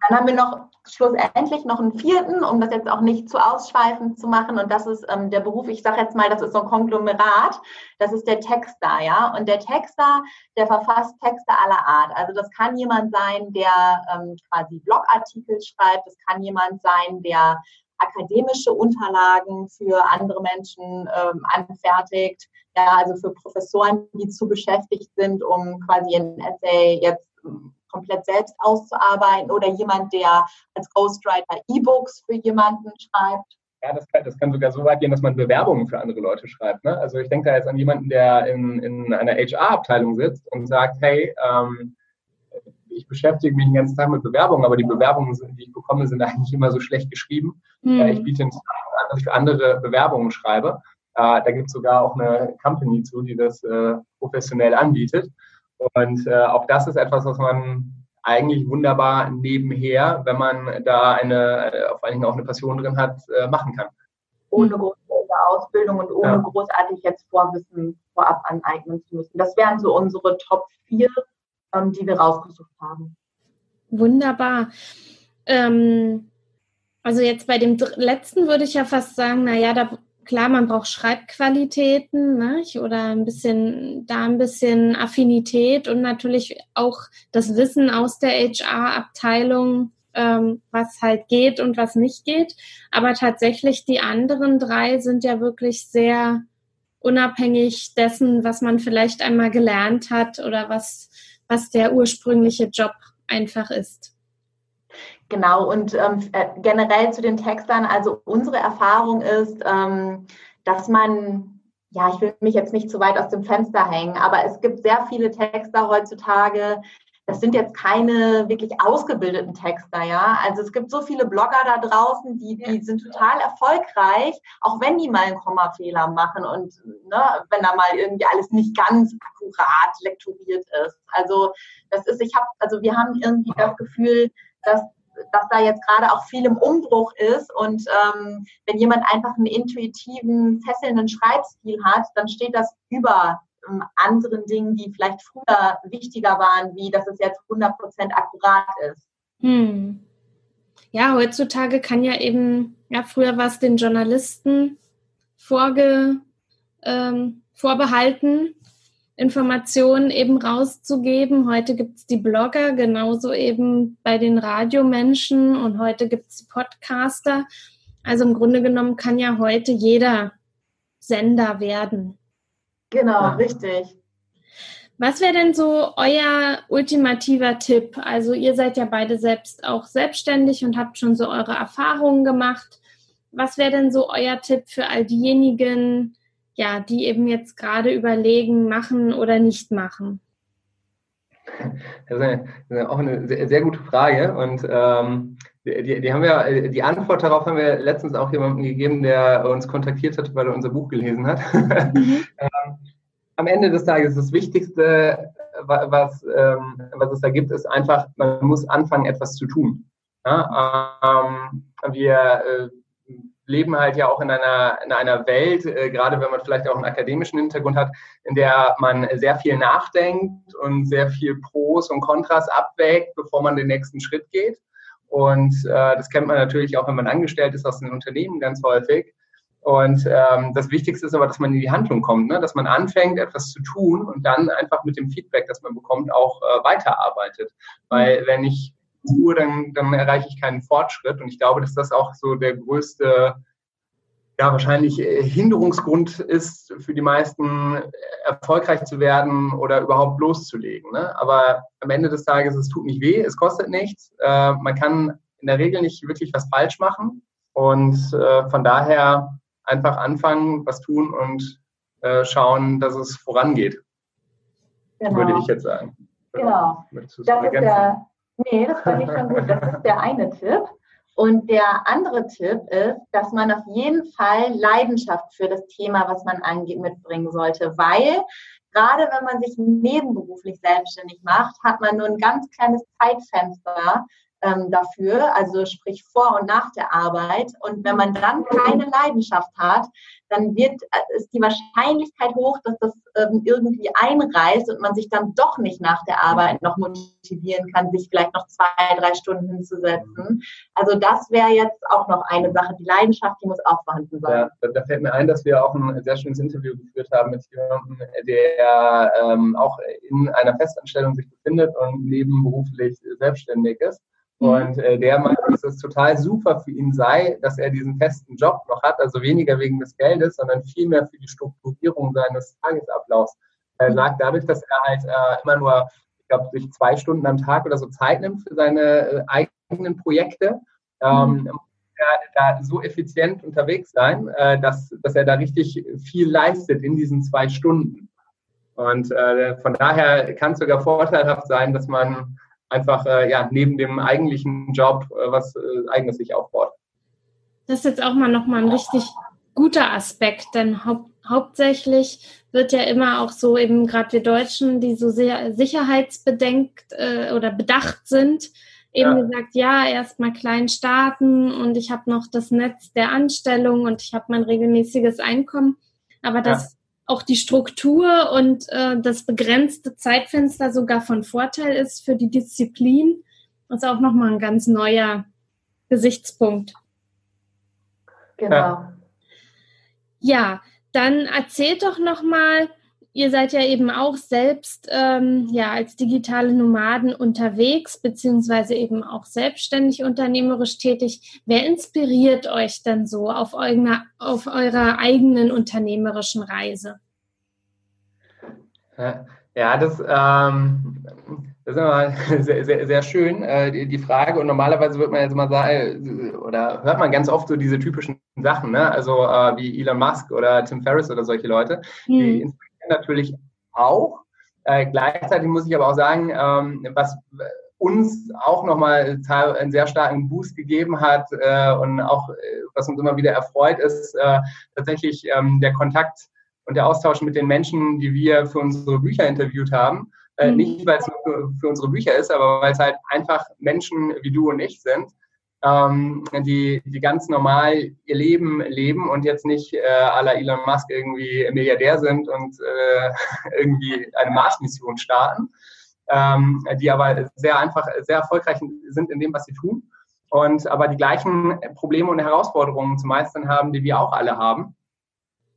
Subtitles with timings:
[0.08, 4.20] Dann haben wir noch schlussendlich noch einen vierten, um das jetzt auch nicht zu ausschweifend
[4.20, 4.58] zu machen.
[4.58, 7.60] Und das ist ähm, der Beruf, ich sage jetzt mal, das ist so ein Konglomerat.
[8.00, 9.34] Das ist der Texter, ja.
[9.38, 10.24] Und der Texter,
[10.58, 12.12] der verfasst Texte aller Art.
[12.16, 16.08] Also das kann jemand sein, der ähm, quasi Blogartikel schreibt.
[16.08, 17.62] Das kann jemand sein, der
[18.00, 22.48] akademische Unterlagen für andere Menschen ähm, anfertigt.
[22.76, 27.30] Ja, also für Professoren, die zu beschäftigt sind, um quasi ein Essay jetzt
[27.92, 33.58] komplett selbst auszuarbeiten oder jemand, der als Ghostwriter E-Books für jemanden schreibt?
[33.84, 36.48] Ja, das kann, das kann sogar so weit gehen, dass man Bewerbungen für andere Leute
[36.48, 36.84] schreibt.
[36.84, 36.98] Ne?
[36.98, 40.98] Also ich denke da jetzt an jemanden, der in, in einer HR-Abteilung sitzt und sagt,
[41.02, 41.96] hey, ähm,
[42.90, 46.22] ich beschäftige mich den ganzen Tag mit Bewerbungen, aber die Bewerbungen, die ich bekomme, sind
[46.22, 47.62] eigentlich immer so schlecht geschrieben.
[47.82, 48.02] Mhm.
[48.02, 48.52] Ich biete an,
[49.10, 50.82] dass ich für andere Bewerbungen schreibe.
[51.16, 55.32] Äh, da gibt es sogar auch eine Company zu, die das äh, professionell anbietet.
[55.94, 61.74] Und äh, auch das ist etwas, was man eigentlich wunderbar nebenher, wenn man da eine,
[61.74, 63.88] äh, vor allen Dingen auch eine Passion drin hat, äh, machen kann.
[64.52, 64.98] Ohne große
[65.48, 66.38] Ausbildung und ohne ja.
[66.38, 69.38] großartig jetzt Vorwissen vorab aneignen zu müssen.
[69.38, 71.08] Das wären so unsere Top 4,
[71.74, 73.16] ähm, die wir rausgesucht haben.
[73.90, 74.70] Wunderbar.
[75.46, 76.30] Ähm,
[77.04, 80.88] also jetzt bei dem letzten würde ich ja fast sagen, naja, da klar, man braucht
[80.88, 82.64] Schreibqualitäten ne?
[82.80, 87.00] oder ein bisschen, da ein bisschen Affinität und natürlich auch
[87.32, 92.56] das Wissen aus der HR-Abteilung, ähm, was halt geht und was nicht geht.
[92.92, 96.44] Aber tatsächlich die anderen drei sind ja wirklich sehr
[97.00, 101.10] unabhängig dessen, was man vielleicht einmal gelernt hat oder was,
[101.48, 102.94] was der ursprüngliche Job
[103.28, 104.16] einfach ist.
[105.32, 110.28] Genau, und ähm, äh, generell zu den Textern, also unsere Erfahrung ist, ähm,
[110.66, 114.44] dass man, ja, ich will mich jetzt nicht zu weit aus dem Fenster hängen, aber
[114.44, 116.82] es gibt sehr viele Texter heutzutage,
[117.28, 120.38] das sind jetzt keine wirklich ausgebildeten Texter, ja.
[120.46, 124.98] Also es gibt so viele Blogger da draußen, die, die sind total erfolgreich, auch wenn
[124.98, 126.74] die mal einen Kommafehler machen und
[127.06, 130.98] ne, wenn da mal irgendwie alles nicht ganz akkurat lektoriert ist.
[131.14, 131.54] Also
[131.90, 134.30] das ist, ich habe, also wir haben irgendwie das Gefühl,
[134.64, 134.82] dass
[135.32, 139.46] dass da jetzt gerade auch viel im Umbruch ist und ähm, wenn jemand einfach einen
[139.46, 146.40] intuitiven, fesselnden Schreibstil hat, dann steht das über ähm, anderen Dingen, die vielleicht früher wichtiger
[146.40, 147.74] waren, wie dass es jetzt 100%
[148.14, 149.08] akkurat ist.
[149.42, 150.00] Hm.
[150.92, 154.78] Ja, heutzutage kann ja eben, ja, früher war es den Journalisten
[155.38, 156.18] vorge,
[156.84, 158.56] ähm, vorbehalten,
[159.16, 161.50] Informationen eben rauszugeben.
[161.50, 166.48] Heute gibt es die Blogger, genauso eben bei den Radiomenschen und heute gibt es die
[166.52, 167.46] Podcaster.
[168.04, 170.34] Also im Grunde genommen kann ja heute jeder
[171.00, 172.18] Sender werden.
[172.90, 173.96] Genau, richtig.
[174.98, 177.98] Was wäre denn so euer ultimativer Tipp?
[177.98, 182.80] Also ihr seid ja beide selbst auch selbstständig und habt schon so eure Erfahrungen gemacht.
[183.32, 186.16] Was wäre denn so euer Tipp für all diejenigen,
[186.54, 190.20] ja, die eben jetzt gerade überlegen, machen oder nicht machen?
[192.10, 196.14] Das ist, eine, das ist auch eine sehr, sehr, gute Frage und ähm, die, die,
[196.14, 200.34] haben wir, die Antwort darauf haben wir letztens auch jemandem gegeben, der uns kontaktiert hat,
[200.34, 201.40] weil er unser Buch gelesen hat.
[201.94, 202.24] Mhm.
[202.38, 202.78] ähm,
[203.36, 205.34] am Ende des Tages das Wichtigste,
[205.66, 209.86] was, ähm, was es da gibt, ist einfach, man muss anfangen, etwas zu tun.
[210.26, 212.70] Ja, ähm, wir äh,
[213.52, 216.76] leben halt ja auch in einer, in einer Welt, äh, gerade wenn man vielleicht auch
[216.76, 217.92] einen akademischen Hintergrund hat,
[218.24, 223.56] in der man sehr viel nachdenkt und sehr viel Pros und Kontras abwägt, bevor man
[223.56, 224.58] den nächsten Schritt geht.
[225.08, 228.62] Und äh, das kennt man natürlich auch, wenn man angestellt ist aus den Unternehmen ganz
[228.64, 229.14] häufig.
[229.60, 232.40] Und ähm, das Wichtigste ist aber, dass man in die Handlung kommt, ne?
[232.40, 236.12] dass man anfängt, etwas zu tun und dann einfach mit dem Feedback, das man bekommt,
[236.12, 237.52] auch äh, weiterarbeitet.
[237.90, 238.74] Weil wenn ich
[239.08, 241.22] tue, dann, dann erreiche ich keinen Fortschritt.
[241.22, 243.36] Und ich glaube, dass das auch so der größte,
[244.40, 247.82] ja, wahrscheinlich äh, Hinderungsgrund ist für die meisten,
[248.26, 250.92] erfolgreich zu werden oder überhaupt loszulegen.
[250.92, 251.20] Ne?
[251.20, 254.14] Aber am Ende des Tages, es tut nicht weh, es kostet nichts.
[254.20, 257.24] Äh, man kann in der Regel nicht wirklich was falsch machen.
[257.54, 261.60] Und äh, von daher einfach anfangen, was tun und
[262.02, 263.78] äh, schauen, dass es vorangeht.
[265.00, 265.16] Genau.
[265.16, 265.96] Würde ich jetzt sagen.
[266.34, 266.86] Genau.
[266.92, 268.08] Das ist der,
[268.50, 269.50] Nee, das fand ich schon gut.
[269.50, 270.64] Das ist der eine Tipp.
[271.16, 276.24] Und der andere Tipp ist, dass man auf jeden Fall Leidenschaft für das Thema, was
[276.24, 278.24] man angeht, mitbringen sollte, weil
[278.72, 284.06] gerade wenn man sich nebenberuflich selbstständig macht, hat man nur ein ganz kleines Zeitfenster,
[284.42, 287.52] ähm, dafür, also sprich vor und nach der Arbeit.
[287.62, 289.88] Und wenn man dann keine Leidenschaft hat,
[290.30, 295.10] dann wird, äh, ist die Wahrscheinlichkeit hoch, dass das ähm, irgendwie einreißt und man sich
[295.10, 298.66] dann doch nicht nach der Arbeit noch motivieren kann, sich vielleicht noch zwei,
[298.98, 300.42] drei Stunden hinzusetzen.
[300.76, 302.76] Also das wäre jetzt auch noch eine Sache.
[302.80, 304.50] Die Leidenschaft, die muss auch vorhanden sein.
[304.62, 307.44] Ja, da fällt mir ein, dass wir auch ein sehr schönes Interview geführt haben mit
[307.52, 309.78] jemandem, der ähm, auch
[310.10, 314.02] in einer Festanstellung sich befindet und nebenberuflich selbstständig ist.
[314.42, 314.48] Mhm.
[314.50, 318.36] Und äh, der meint, dass es total super für ihn sei, dass er diesen festen
[318.36, 323.38] Job noch hat, also weniger wegen des Geldes, sondern vielmehr für die Strukturierung seines Tagesablaufs.
[323.78, 325.88] Er sagt, dadurch, dass er halt äh, immer nur
[326.32, 330.60] glaube, sich zwei Stunden am Tag oder so Zeit nimmt für seine äh, eigenen Projekte.
[331.04, 331.60] Ähm, mhm.
[332.36, 337.24] da so effizient unterwegs sein, äh, dass, dass er da richtig viel leistet in diesen
[337.24, 338.08] zwei Stunden.
[338.76, 342.38] Und äh, von daher kann es sogar vorteilhaft sein, dass man
[342.72, 346.70] einfach äh, ja, neben dem eigentlichen Job äh, was äh, eigenes sich aufbaut.
[347.68, 349.04] Das ist jetzt auch mal nochmal ein richtig
[349.54, 354.96] guter Aspekt, denn hau hauptsächlich wird ja immer auch so eben gerade wir Deutschen, die
[354.96, 358.50] so sehr sicherheitsbedenkt äh, oder bedacht sind,
[358.92, 359.22] eben ja.
[359.22, 364.14] gesagt, ja, erstmal klein starten und ich habe noch das Netz der Anstellung und ich
[364.14, 365.78] habe mein regelmäßiges Einkommen.
[366.24, 366.78] Aber dass ja.
[367.06, 373.24] Auch die Struktur und äh, das begrenzte Zeitfenster sogar von Vorteil ist für die Disziplin,
[373.70, 375.26] ist auch nochmal ein ganz neuer
[375.90, 376.74] Gesichtspunkt.
[378.38, 378.56] Genau.
[378.56, 378.98] Ja.
[380.24, 380.62] Ja,
[380.92, 382.70] dann erzählt doch nochmal,
[383.14, 389.26] ihr seid ja eben auch selbst ähm, ja als digitale Nomaden unterwegs, beziehungsweise eben auch
[389.26, 391.42] selbstständig unternehmerisch tätig.
[391.46, 397.00] Wer inspiriert euch denn so auf, eurer, auf eurer eigenen unternehmerischen Reise?
[399.56, 401.04] Ja, das, ähm,
[401.66, 402.12] das ist immer
[402.44, 404.40] sehr, sehr, sehr schön, äh, die, die, Frage.
[404.40, 408.20] Und normalerweise wird man jetzt mal sagen, oder hört man ganz oft so diese typischen
[408.38, 408.92] Sachen, ne?
[408.92, 411.82] also äh, wie Elon Musk oder Tim Ferriss oder solche Leute.
[412.08, 412.20] Mhm.
[412.20, 413.34] Die inspirieren natürlich
[413.74, 414.20] auch.
[414.64, 417.16] Äh, gleichzeitig muss ich aber auch sagen, ähm, was
[417.82, 422.34] uns auch nochmal einen sehr starken Boost gegeben hat äh, und auch, äh,
[422.76, 424.40] was uns immer wieder erfreut, ist äh,
[424.76, 426.30] tatsächlich ähm, der Kontakt
[426.66, 430.12] und der Austausch mit den Menschen, die wir für unsere Bücher interviewt haben.
[430.38, 430.58] Äh, mhm.
[430.58, 434.32] Nicht, weil es für, für, unsere Bücher ist, aber weil es halt einfach Menschen wie
[434.32, 435.12] du und ich sind,
[435.64, 440.90] ähm, die, die ganz normal ihr Leben leben und jetzt nicht äh, la Elon Musk
[440.90, 443.10] irgendwie Milliardär sind und äh,
[443.60, 445.50] irgendwie eine Mars-Mission starten,
[446.10, 449.84] ähm, die aber sehr einfach, sehr erfolgreich sind in dem, was sie tun
[450.32, 454.76] und aber die gleichen Probleme und Herausforderungen zu meistern haben, die wir auch alle haben.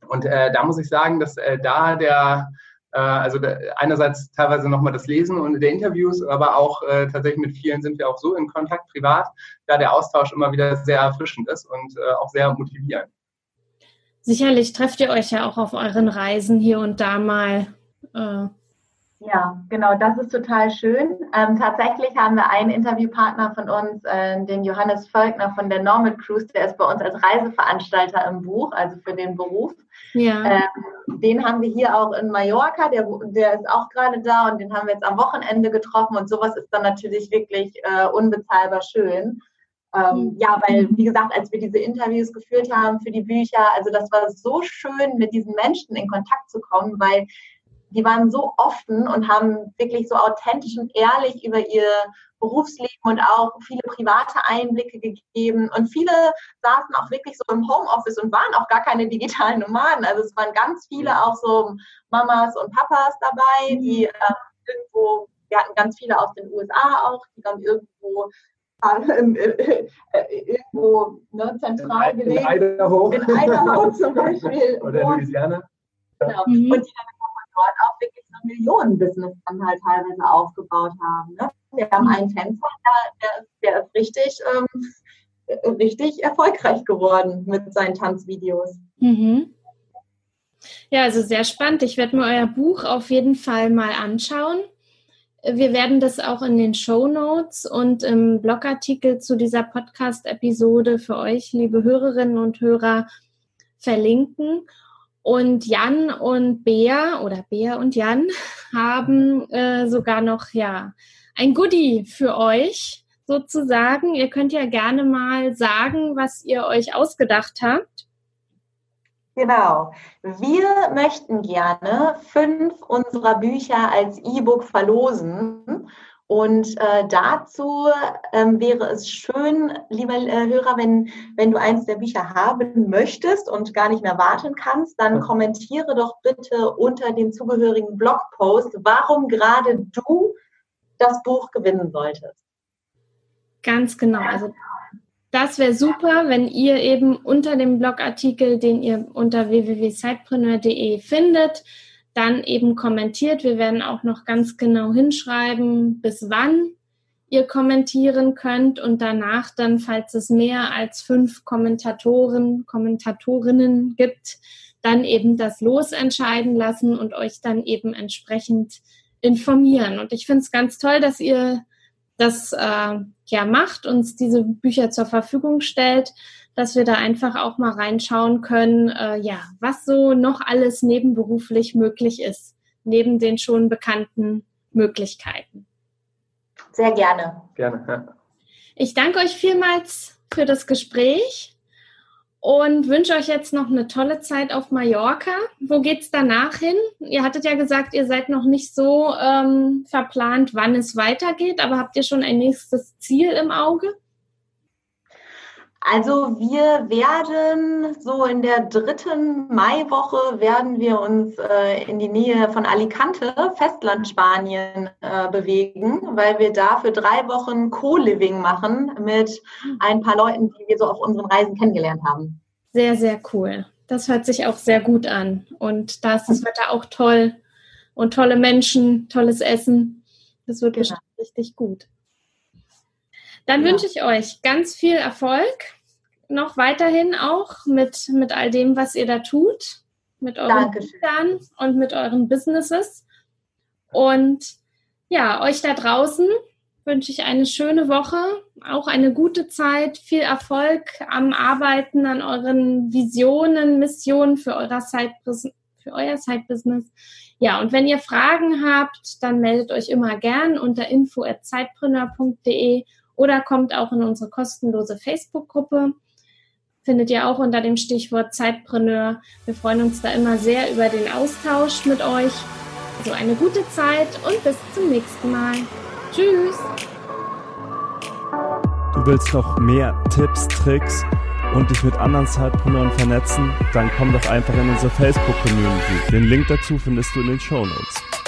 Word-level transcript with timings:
Und 0.07 0.25
äh, 0.25 0.51
da 0.51 0.63
muss 0.65 0.77
ich 0.77 0.89
sagen, 0.89 1.19
dass 1.19 1.37
äh, 1.37 1.57
da 1.57 1.95
der 1.95 2.51
also 2.99 3.39
einerseits 3.77 4.31
teilweise 4.31 4.69
nochmal 4.69 4.93
das 4.93 5.07
Lesen 5.07 5.37
und 5.39 5.59
der 5.59 5.71
Interviews, 5.71 6.21
aber 6.23 6.55
auch 6.57 6.81
äh, 6.83 7.07
tatsächlich 7.07 7.45
mit 7.45 7.57
vielen 7.57 7.81
sind 7.81 7.97
wir 7.99 8.07
auch 8.09 8.17
so 8.17 8.35
in 8.35 8.47
Kontakt 8.47 8.89
privat, 8.91 9.27
da 9.67 9.77
der 9.77 9.93
Austausch 9.93 10.31
immer 10.31 10.51
wieder 10.51 10.77
sehr 10.77 10.99
erfrischend 10.99 11.49
ist 11.49 11.65
und 11.65 11.97
äh, 11.97 12.13
auch 12.21 12.29
sehr 12.29 12.53
motivierend. 12.53 13.11
Sicherlich 14.21 14.73
trefft 14.73 14.99
ihr 15.01 15.09
euch 15.09 15.31
ja 15.31 15.47
auch 15.47 15.57
auf 15.57 15.73
euren 15.73 16.07
Reisen 16.07 16.59
hier 16.59 16.79
und 16.79 16.99
da 16.99 17.19
mal. 17.19 17.67
Äh 18.13 18.47
ja, 19.27 19.57
genau, 19.69 19.95
das 19.95 20.17
ist 20.17 20.31
total 20.31 20.69
schön. 20.69 21.17
Ähm, 21.33 21.57
tatsächlich 21.57 22.15
haben 22.15 22.35
wir 22.35 22.49
einen 22.49 22.69
Interviewpartner 22.69 23.53
von 23.55 23.69
uns, 23.69 24.03
äh, 24.05 24.43
den 24.45 24.63
Johannes 24.63 25.07
Völkner 25.07 25.53
von 25.55 25.69
der 25.69 25.81
Normal 25.81 26.15
Cruise, 26.17 26.47
der 26.47 26.67
ist 26.67 26.77
bei 26.77 26.85
uns 26.85 27.01
als 27.01 27.15
Reiseveranstalter 27.23 28.27
im 28.27 28.41
Buch, 28.41 28.71
also 28.73 28.97
für 29.03 29.13
den 29.13 29.35
Beruf. 29.35 29.73
Ja. 30.13 30.43
Ähm, 30.45 31.19
den 31.21 31.43
haben 31.43 31.61
wir 31.61 31.69
hier 31.69 31.97
auch 31.97 32.13
in 32.13 32.29
Mallorca, 32.29 32.89
der, 32.89 33.07
der 33.25 33.53
ist 33.55 33.69
auch 33.69 33.89
gerade 33.89 34.21
da 34.21 34.49
und 34.49 34.59
den 34.59 34.73
haben 34.73 34.87
wir 34.87 34.93
jetzt 34.93 35.05
am 35.05 35.17
Wochenende 35.17 35.69
getroffen 35.69 36.17
und 36.17 36.29
sowas 36.29 36.55
ist 36.55 36.69
dann 36.71 36.83
natürlich 36.83 37.31
wirklich 37.31 37.73
äh, 37.83 38.07
unbezahlbar 38.07 38.81
schön. 38.81 39.39
Ähm, 39.95 40.17
mhm. 40.17 40.37
ja, 40.37 40.61
weil, 40.67 40.89
wie 40.91 41.05
gesagt, 41.05 41.33
als 41.37 41.51
wir 41.51 41.59
diese 41.59 41.79
Interviews 41.79 42.33
geführt 42.33 42.69
haben 42.71 42.99
für 42.99 43.11
die 43.11 43.21
Bücher, 43.21 43.65
also 43.75 43.89
das 43.91 44.11
war 44.11 44.29
so 44.29 44.61
schön, 44.61 45.17
mit 45.17 45.33
diesen 45.33 45.53
Menschen 45.55 45.95
in 45.95 46.07
Kontakt 46.07 46.49
zu 46.49 46.59
kommen, 46.59 46.99
weil 46.99 47.25
die 47.95 48.03
waren 48.03 48.29
so 48.29 48.53
offen 48.57 49.07
und 49.07 49.27
haben 49.27 49.73
wirklich 49.77 50.07
so 50.09 50.15
authentisch 50.15 50.77
und 50.77 50.91
ehrlich 50.95 51.43
über 51.45 51.59
ihr 51.59 51.87
Berufsleben 52.39 52.89
und 53.03 53.19
auch 53.19 53.53
viele 53.65 53.81
private 53.85 54.39
Einblicke 54.45 54.99
gegeben. 54.99 55.69
Und 55.75 55.87
viele 55.87 56.11
saßen 56.61 56.93
auch 56.95 57.09
wirklich 57.09 57.37
so 57.37 57.53
im 57.53 57.67
Homeoffice 57.67 58.17
und 58.19 58.31
waren 58.31 58.53
auch 58.55 58.67
gar 58.67 58.83
keine 58.83 59.07
digitalen 59.09 59.61
Nomaden. 59.61 60.05
Also 60.05 60.23
es 60.23 60.35
waren 60.35 60.53
ganz 60.53 60.85
viele 60.87 61.11
auch 61.23 61.35
so 61.35 61.75
Mamas 62.09 62.55
und 62.57 62.73
Papas 62.75 63.13
dabei, 63.21 63.75
die 63.75 64.05
äh, 64.05 64.33
irgendwo, 64.67 65.27
wir 65.49 65.59
hatten 65.59 65.75
ganz 65.75 65.97
viele 65.97 66.19
aus 66.19 66.33
den 66.33 66.51
USA 66.51 67.03
auch, 67.05 67.25
die 67.35 67.41
dann 67.41 67.61
irgendwo 67.61 68.29
äh, 68.83 69.87
irgendwo 70.29 71.21
ne, 71.31 71.57
zentral 71.61 72.15
gelegen. 72.15 72.45
In 72.45 72.73
Idaho. 72.73 73.11
In 73.11 73.21
Idaho 73.21 73.91
zum 73.91 74.13
Beispiel. 74.13 74.79
Oder 74.81 75.03
Louisiana. 75.03 75.63
Genau. 76.19 76.43
Mhm. 76.47 76.71
Und 76.71 76.85
die 76.85 76.93
dann 76.93 77.14
dort 77.55 77.75
auch 77.83 77.99
wirklich 78.01 78.25
so 78.29 78.35
ein 78.35 78.47
Millionenbusiness 78.47 79.37
dann 79.47 79.65
halt 79.65 79.79
teilweise 79.85 80.23
aufgebaut 80.23 80.93
haben. 81.01 81.35
Ne? 81.39 81.49
Wir 81.71 81.89
haben 81.91 82.07
einen 82.07 82.29
Tänzer, 82.33 82.67
der, 83.21 83.45
der 83.63 83.83
ist 83.83 83.95
richtig, 83.95 84.39
ähm, 84.55 85.77
richtig 85.77 86.23
erfolgreich 86.23 86.83
geworden 86.85 87.43
mit 87.45 87.73
seinen 87.73 87.95
Tanzvideos. 87.95 88.77
Mhm. 88.97 89.53
Ja, 90.89 91.03
also 91.03 91.21
sehr 91.21 91.43
spannend. 91.43 91.83
Ich 91.83 91.97
werde 91.97 92.15
mir 92.15 92.23
euer 92.23 92.47
Buch 92.47 92.83
auf 92.83 93.09
jeden 93.11 93.35
Fall 93.35 93.69
mal 93.69 93.91
anschauen. 93.91 94.61
Wir 95.43 95.73
werden 95.73 95.99
das 95.99 96.19
auch 96.19 96.41
in 96.41 96.57
den 96.57 96.73
Show 96.73 97.07
Notes 97.07 97.67
und 97.67 98.01
im 98.01 98.41
Blogartikel 98.41 99.19
zu 99.19 99.35
dieser 99.35 99.61
Podcast-Episode 99.61 100.97
für 100.97 101.17
euch, 101.17 101.53
liebe 101.53 101.83
Hörerinnen 101.83 102.39
und 102.39 102.59
Hörer, 102.61 103.07
verlinken. 103.77 104.65
Und 105.25 105.65
Jan 105.65 106.11
und 106.11 106.63
Bea 106.63 107.19
oder 107.21 107.45
Bea 107.49 107.77
und 107.77 107.95
Jan 107.95 108.27
haben 108.75 109.49
äh, 109.49 109.89
sogar 109.89 110.21
noch 110.21 110.53
ja 110.53 110.93
ein 111.35 111.55
Goodie 111.55 112.05
für 112.05 112.37
euch 112.37 113.03
sozusagen. 113.25 114.13
Ihr 114.13 114.29
könnt 114.29 114.53
ja 114.53 114.67
gerne 114.67 115.03
mal 115.03 115.55
sagen, 115.55 116.15
was 116.15 116.45
ihr 116.45 116.67
euch 116.67 116.93
ausgedacht 116.93 117.63
habt. 117.63 118.05
Genau. 119.33 119.93
Wir 120.21 120.93
möchten 120.93 121.41
gerne 121.41 122.17
fünf 122.27 122.79
unserer 122.83 123.39
Bücher 123.39 123.91
als 123.91 124.19
E-Book 124.19 124.63
verlosen. 124.63 125.89
Und 126.27 126.75
äh, 126.79 127.07
dazu 127.07 127.87
ähm, 128.33 128.59
wäre 128.59 128.89
es 128.89 129.07
schön, 129.07 129.77
lieber 129.89 130.15
äh, 130.15 130.47
Hörer, 130.47 130.75
wenn, 130.75 131.09
wenn 131.35 131.51
du 131.51 131.59
eins 131.59 131.85
der 131.85 131.97
Bücher 131.97 132.33
haben 132.33 132.89
möchtest 132.89 133.47
und 133.47 133.75
gar 133.75 133.89
nicht 133.89 134.01
mehr 134.01 134.17
warten 134.17 134.55
kannst, 134.55 134.99
dann 134.99 135.19
kommentiere 135.19 135.93
doch 135.93 136.15
bitte 136.23 136.71
unter 136.71 137.13
dem 137.13 137.31
zugehörigen 137.31 137.95
Blogpost, 137.95 138.75
warum 138.81 139.27
gerade 139.27 139.85
du 139.91 140.33
das 140.97 141.21
Buch 141.21 141.51
gewinnen 141.51 141.91
solltest. 141.91 142.35
Ganz 143.61 143.95
genau. 143.97 144.21
Also 144.21 144.51
das 145.29 145.59
wäre 145.59 145.73
super, 145.73 146.27
wenn 146.27 146.47
ihr 146.47 146.77
eben 146.77 147.17
unter 147.17 147.55
dem 147.55 147.77
Blogartikel, 147.77 148.57
den 148.57 148.81
ihr 148.81 149.05
unter 149.13 149.49
www.sidepreneur.de 149.49 150.99
findet, 151.01 151.63
dann 152.15 152.43
eben 152.43 152.75
kommentiert. 152.75 153.43
Wir 153.43 153.57
werden 153.59 153.83
auch 153.83 154.01
noch 154.03 154.25
ganz 154.25 154.57
genau 154.57 154.93
hinschreiben, 154.93 156.01
bis 156.01 156.29
wann 156.29 156.71
ihr 157.29 157.45
kommentieren 157.45 158.35
könnt 158.35 158.79
und 158.79 159.01
danach 159.01 159.53
dann, 159.53 159.79
falls 159.79 160.13
es 160.13 160.29
mehr 160.29 160.73
als 160.73 161.01
fünf 161.01 161.43
Kommentatoren, 161.43 162.65
Kommentatorinnen 162.65 163.95
gibt, 163.95 164.37
dann 164.81 165.03
eben 165.03 165.35
das 165.35 165.61
Los 165.61 165.91
entscheiden 165.91 166.55
lassen 166.55 166.97
und 166.97 167.13
euch 167.13 167.41
dann 167.41 167.63
eben 167.63 167.93
entsprechend 167.93 168.81
informieren. 169.19 169.99
Und 169.99 170.13
ich 170.13 170.25
finde 170.25 170.41
es 170.41 170.51
ganz 170.51 170.77
toll, 170.77 171.01
dass 171.01 171.19
ihr 171.19 171.65
das 172.17 172.53
äh, 172.53 172.99
ja 173.25 173.45
macht, 173.45 173.85
uns 173.85 174.15
diese 174.15 174.43
Bücher 174.43 174.89
zur 174.89 175.05
Verfügung 175.05 175.59
stellt, 175.59 176.13
dass 176.55 176.75
wir 176.75 176.85
da 176.85 176.93
einfach 176.93 177.35
auch 177.35 177.57
mal 177.57 177.71
reinschauen 177.71 178.41
können, 178.41 178.89
äh, 178.89 179.17
ja, 179.17 179.39
was 179.59 179.85
so 179.85 180.13
noch 180.13 180.41
alles 180.41 180.81
nebenberuflich 180.81 181.75
möglich 181.75 182.21
ist, 182.21 182.55
neben 182.83 183.19
den 183.19 183.37
schon 183.37 183.69
bekannten 183.69 184.45
Möglichkeiten. 184.71 185.65
Sehr 186.71 186.91
gerne. 186.91 187.41
Gerne. 187.55 187.85
Ja. 187.87 188.15
Ich 188.75 188.93
danke 188.93 189.19
euch 189.19 189.35
vielmals 189.35 190.17
für 190.33 190.45
das 190.45 190.67
Gespräch 190.67 191.55
und 192.39 192.87
wünsche 192.87 193.13
euch 193.13 193.27
jetzt 193.27 193.53
noch 193.53 193.67
eine 193.67 193.87
tolle 193.87 194.19
Zeit 194.21 194.53
auf 194.53 194.71
Mallorca. 194.71 195.31
Wo 195.59 195.81
geht's 195.81 196.11
danach 196.11 196.55
hin? 196.55 196.75
Ihr 196.99 197.23
hattet 197.23 197.43
ja 197.43 197.55
gesagt, 197.55 197.93
ihr 197.93 198.05
seid 198.05 198.29
noch 198.29 198.45
nicht 198.45 198.75
so 198.75 199.13
ähm, 199.19 199.85
verplant, 199.89 200.53
wann 200.53 200.75
es 200.75 200.95
weitergeht, 200.95 201.59
aber 201.59 201.77
habt 201.77 201.95
ihr 201.95 202.03
schon 202.03 202.23
ein 202.23 202.37
nächstes 202.37 202.97
Ziel 202.99 203.31
im 203.31 203.51
Auge? 203.51 203.95
Also 205.87 206.39
wir 206.39 206.89
werden 206.89 207.95
so 208.01 208.25
in 208.25 208.41
der 208.41 208.61
dritten 208.61 209.47
Maiwoche 209.53 210.39
werden 210.39 210.79
wir 210.79 210.99
uns 210.99 211.37
äh, 211.37 211.83
in 211.83 211.99
die 211.99 212.07
Nähe 212.07 212.49
von 212.49 212.65
Alicante, 212.65 213.35
Festland 213.55 214.07
Spanien, 214.07 214.89
äh, 215.01 215.29
bewegen, 215.29 216.01
weil 216.15 216.39
wir 216.39 216.51
da 216.51 216.77
für 216.77 216.91
drei 216.91 217.27
Wochen 217.27 217.69
Co-Living 217.69 218.41
machen 218.41 218.97
mit 218.99 219.39
ein 219.79 220.01
paar 220.01 220.17
Leuten, 220.17 220.51
die 220.53 220.67
wir 220.67 220.77
so 220.79 220.85
auf 220.85 220.99
unseren 220.99 221.27
Reisen 221.27 221.55
kennengelernt 221.55 222.01
haben. 222.03 222.41
Sehr, 222.73 222.95
sehr 222.95 223.19
cool. 223.33 223.67
Das 223.85 224.07
hört 224.07 224.25
sich 224.25 224.47
auch 224.47 224.57
sehr 224.57 224.81
gut 224.81 225.05
an. 225.05 225.45
Und 225.59 226.03
da 226.03 226.15
ist 226.15 226.25
das 226.25 226.43
Wetter 226.43 226.71
auch 226.71 226.85
toll 226.85 227.35
und 227.93 228.15
tolle 228.15 228.37
Menschen, 228.37 229.07
tolles 229.07 229.39
Essen. 229.39 230.03
Das 230.47 230.63
wird 230.63 230.73
genau. 230.73 230.81
bestimmt 230.81 231.01
richtig 231.19 231.55
gut. 231.55 231.87
Dann 233.45 233.63
ja. 233.63 233.69
wünsche 233.69 233.85
ich 233.85 234.01
euch 234.01 234.41
ganz 234.41 234.73
viel 234.73 234.95
Erfolg 234.95 235.74
noch 236.29 236.57
weiterhin 236.57 237.15
auch 237.15 237.65
mit, 237.65 238.09
mit 238.09 238.35
all 238.35 238.51
dem, 238.51 238.75
was 238.75 238.95
ihr 238.95 239.05
da 239.05 239.19
tut, 239.19 239.81
mit 240.19 240.37
euren 240.37 240.71
Büchern 240.71 241.39
und 241.57 241.77
mit 241.77 241.93
euren 241.93 242.27
Businesses. 242.27 243.05
Und 243.91 244.55
ja, 245.09 245.41
euch 245.41 245.61
da 245.61 245.73
draußen 245.73 246.27
wünsche 246.85 247.11
ich 247.11 247.23
eine 247.23 247.45
schöne 247.45 247.87
Woche, 247.87 248.17
auch 248.63 248.87
eine 248.87 249.13
gute 249.13 249.47
Zeit, 249.47 249.97
viel 249.97 250.21
Erfolg 250.21 250.83
am 251.09 251.33
Arbeiten, 251.33 252.05
an 252.05 252.21
euren 252.21 252.93
Visionen, 252.93 253.79
Missionen 253.79 254.37
für, 254.37 254.55
euer 254.55 254.81
Side 254.81 255.13
für 255.23 255.91
euer 255.91 256.17
Side-Business. 256.17 256.85
Ja, 257.39 257.59
und 257.59 257.71
wenn 257.71 257.87
ihr 257.87 257.99
Fragen 257.99 258.63
habt, 258.63 259.21
dann 259.21 259.39
meldet 259.39 259.71
euch 259.71 259.89
immer 259.89 260.17
gern 260.17 260.57
unter 260.57 260.87
info.zeitpreneur.de 260.87 262.85
oder 263.15 263.41
kommt 263.41 263.73
auch 263.73 263.91
in 263.91 264.03
unsere 264.03 264.29
kostenlose 264.29 264.97
Facebook-Gruppe 264.97 265.93
findet 266.85 267.09
ihr 267.09 267.27
auch 267.27 267.39
unter 267.39 267.61
dem 267.61 267.77
Stichwort 267.77 268.33
Zeitpreneur. 268.33 269.21
Wir 269.45 269.55
freuen 269.55 269.81
uns 269.81 270.01
da 270.01 270.11
immer 270.11 270.37
sehr 270.37 270.71
über 270.71 270.87
den 270.87 271.11
Austausch 271.11 271.85
mit 271.85 272.01
euch. 272.01 272.31
So 273.03 273.11
also 273.11 273.23
eine 273.23 273.33
gute 273.35 273.67
Zeit 273.69 274.07
und 274.23 274.41
bis 274.43 274.55
zum 274.73 274.89
nächsten 274.89 275.31
Mal. 275.31 275.55
Tschüss. 276.13 276.55
Du 278.93 279.05
willst 279.05 279.33
noch 279.33 279.59
mehr 279.59 280.01
Tipps, 280.13 280.47
Tricks 280.47 281.03
und 281.55 281.69
dich 281.69 281.83
mit 281.83 281.95
anderen 281.95 282.27
Zeitpreneuren 282.27 282.91
vernetzen? 282.91 283.51
Dann 283.73 283.89
komm 283.97 284.13
doch 284.13 284.29
einfach 284.29 284.53
in 284.53 284.69
unsere 284.69 284.91
Facebook-Community. 284.91 286.11
Den 286.11 286.23
Link 286.25 286.45
dazu 286.47 286.77
findest 286.77 287.13
du 287.15 287.21
in 287.21 287.27
den 287.27 287.39
Show 287.39 287.65
Notes. 287.65 288.24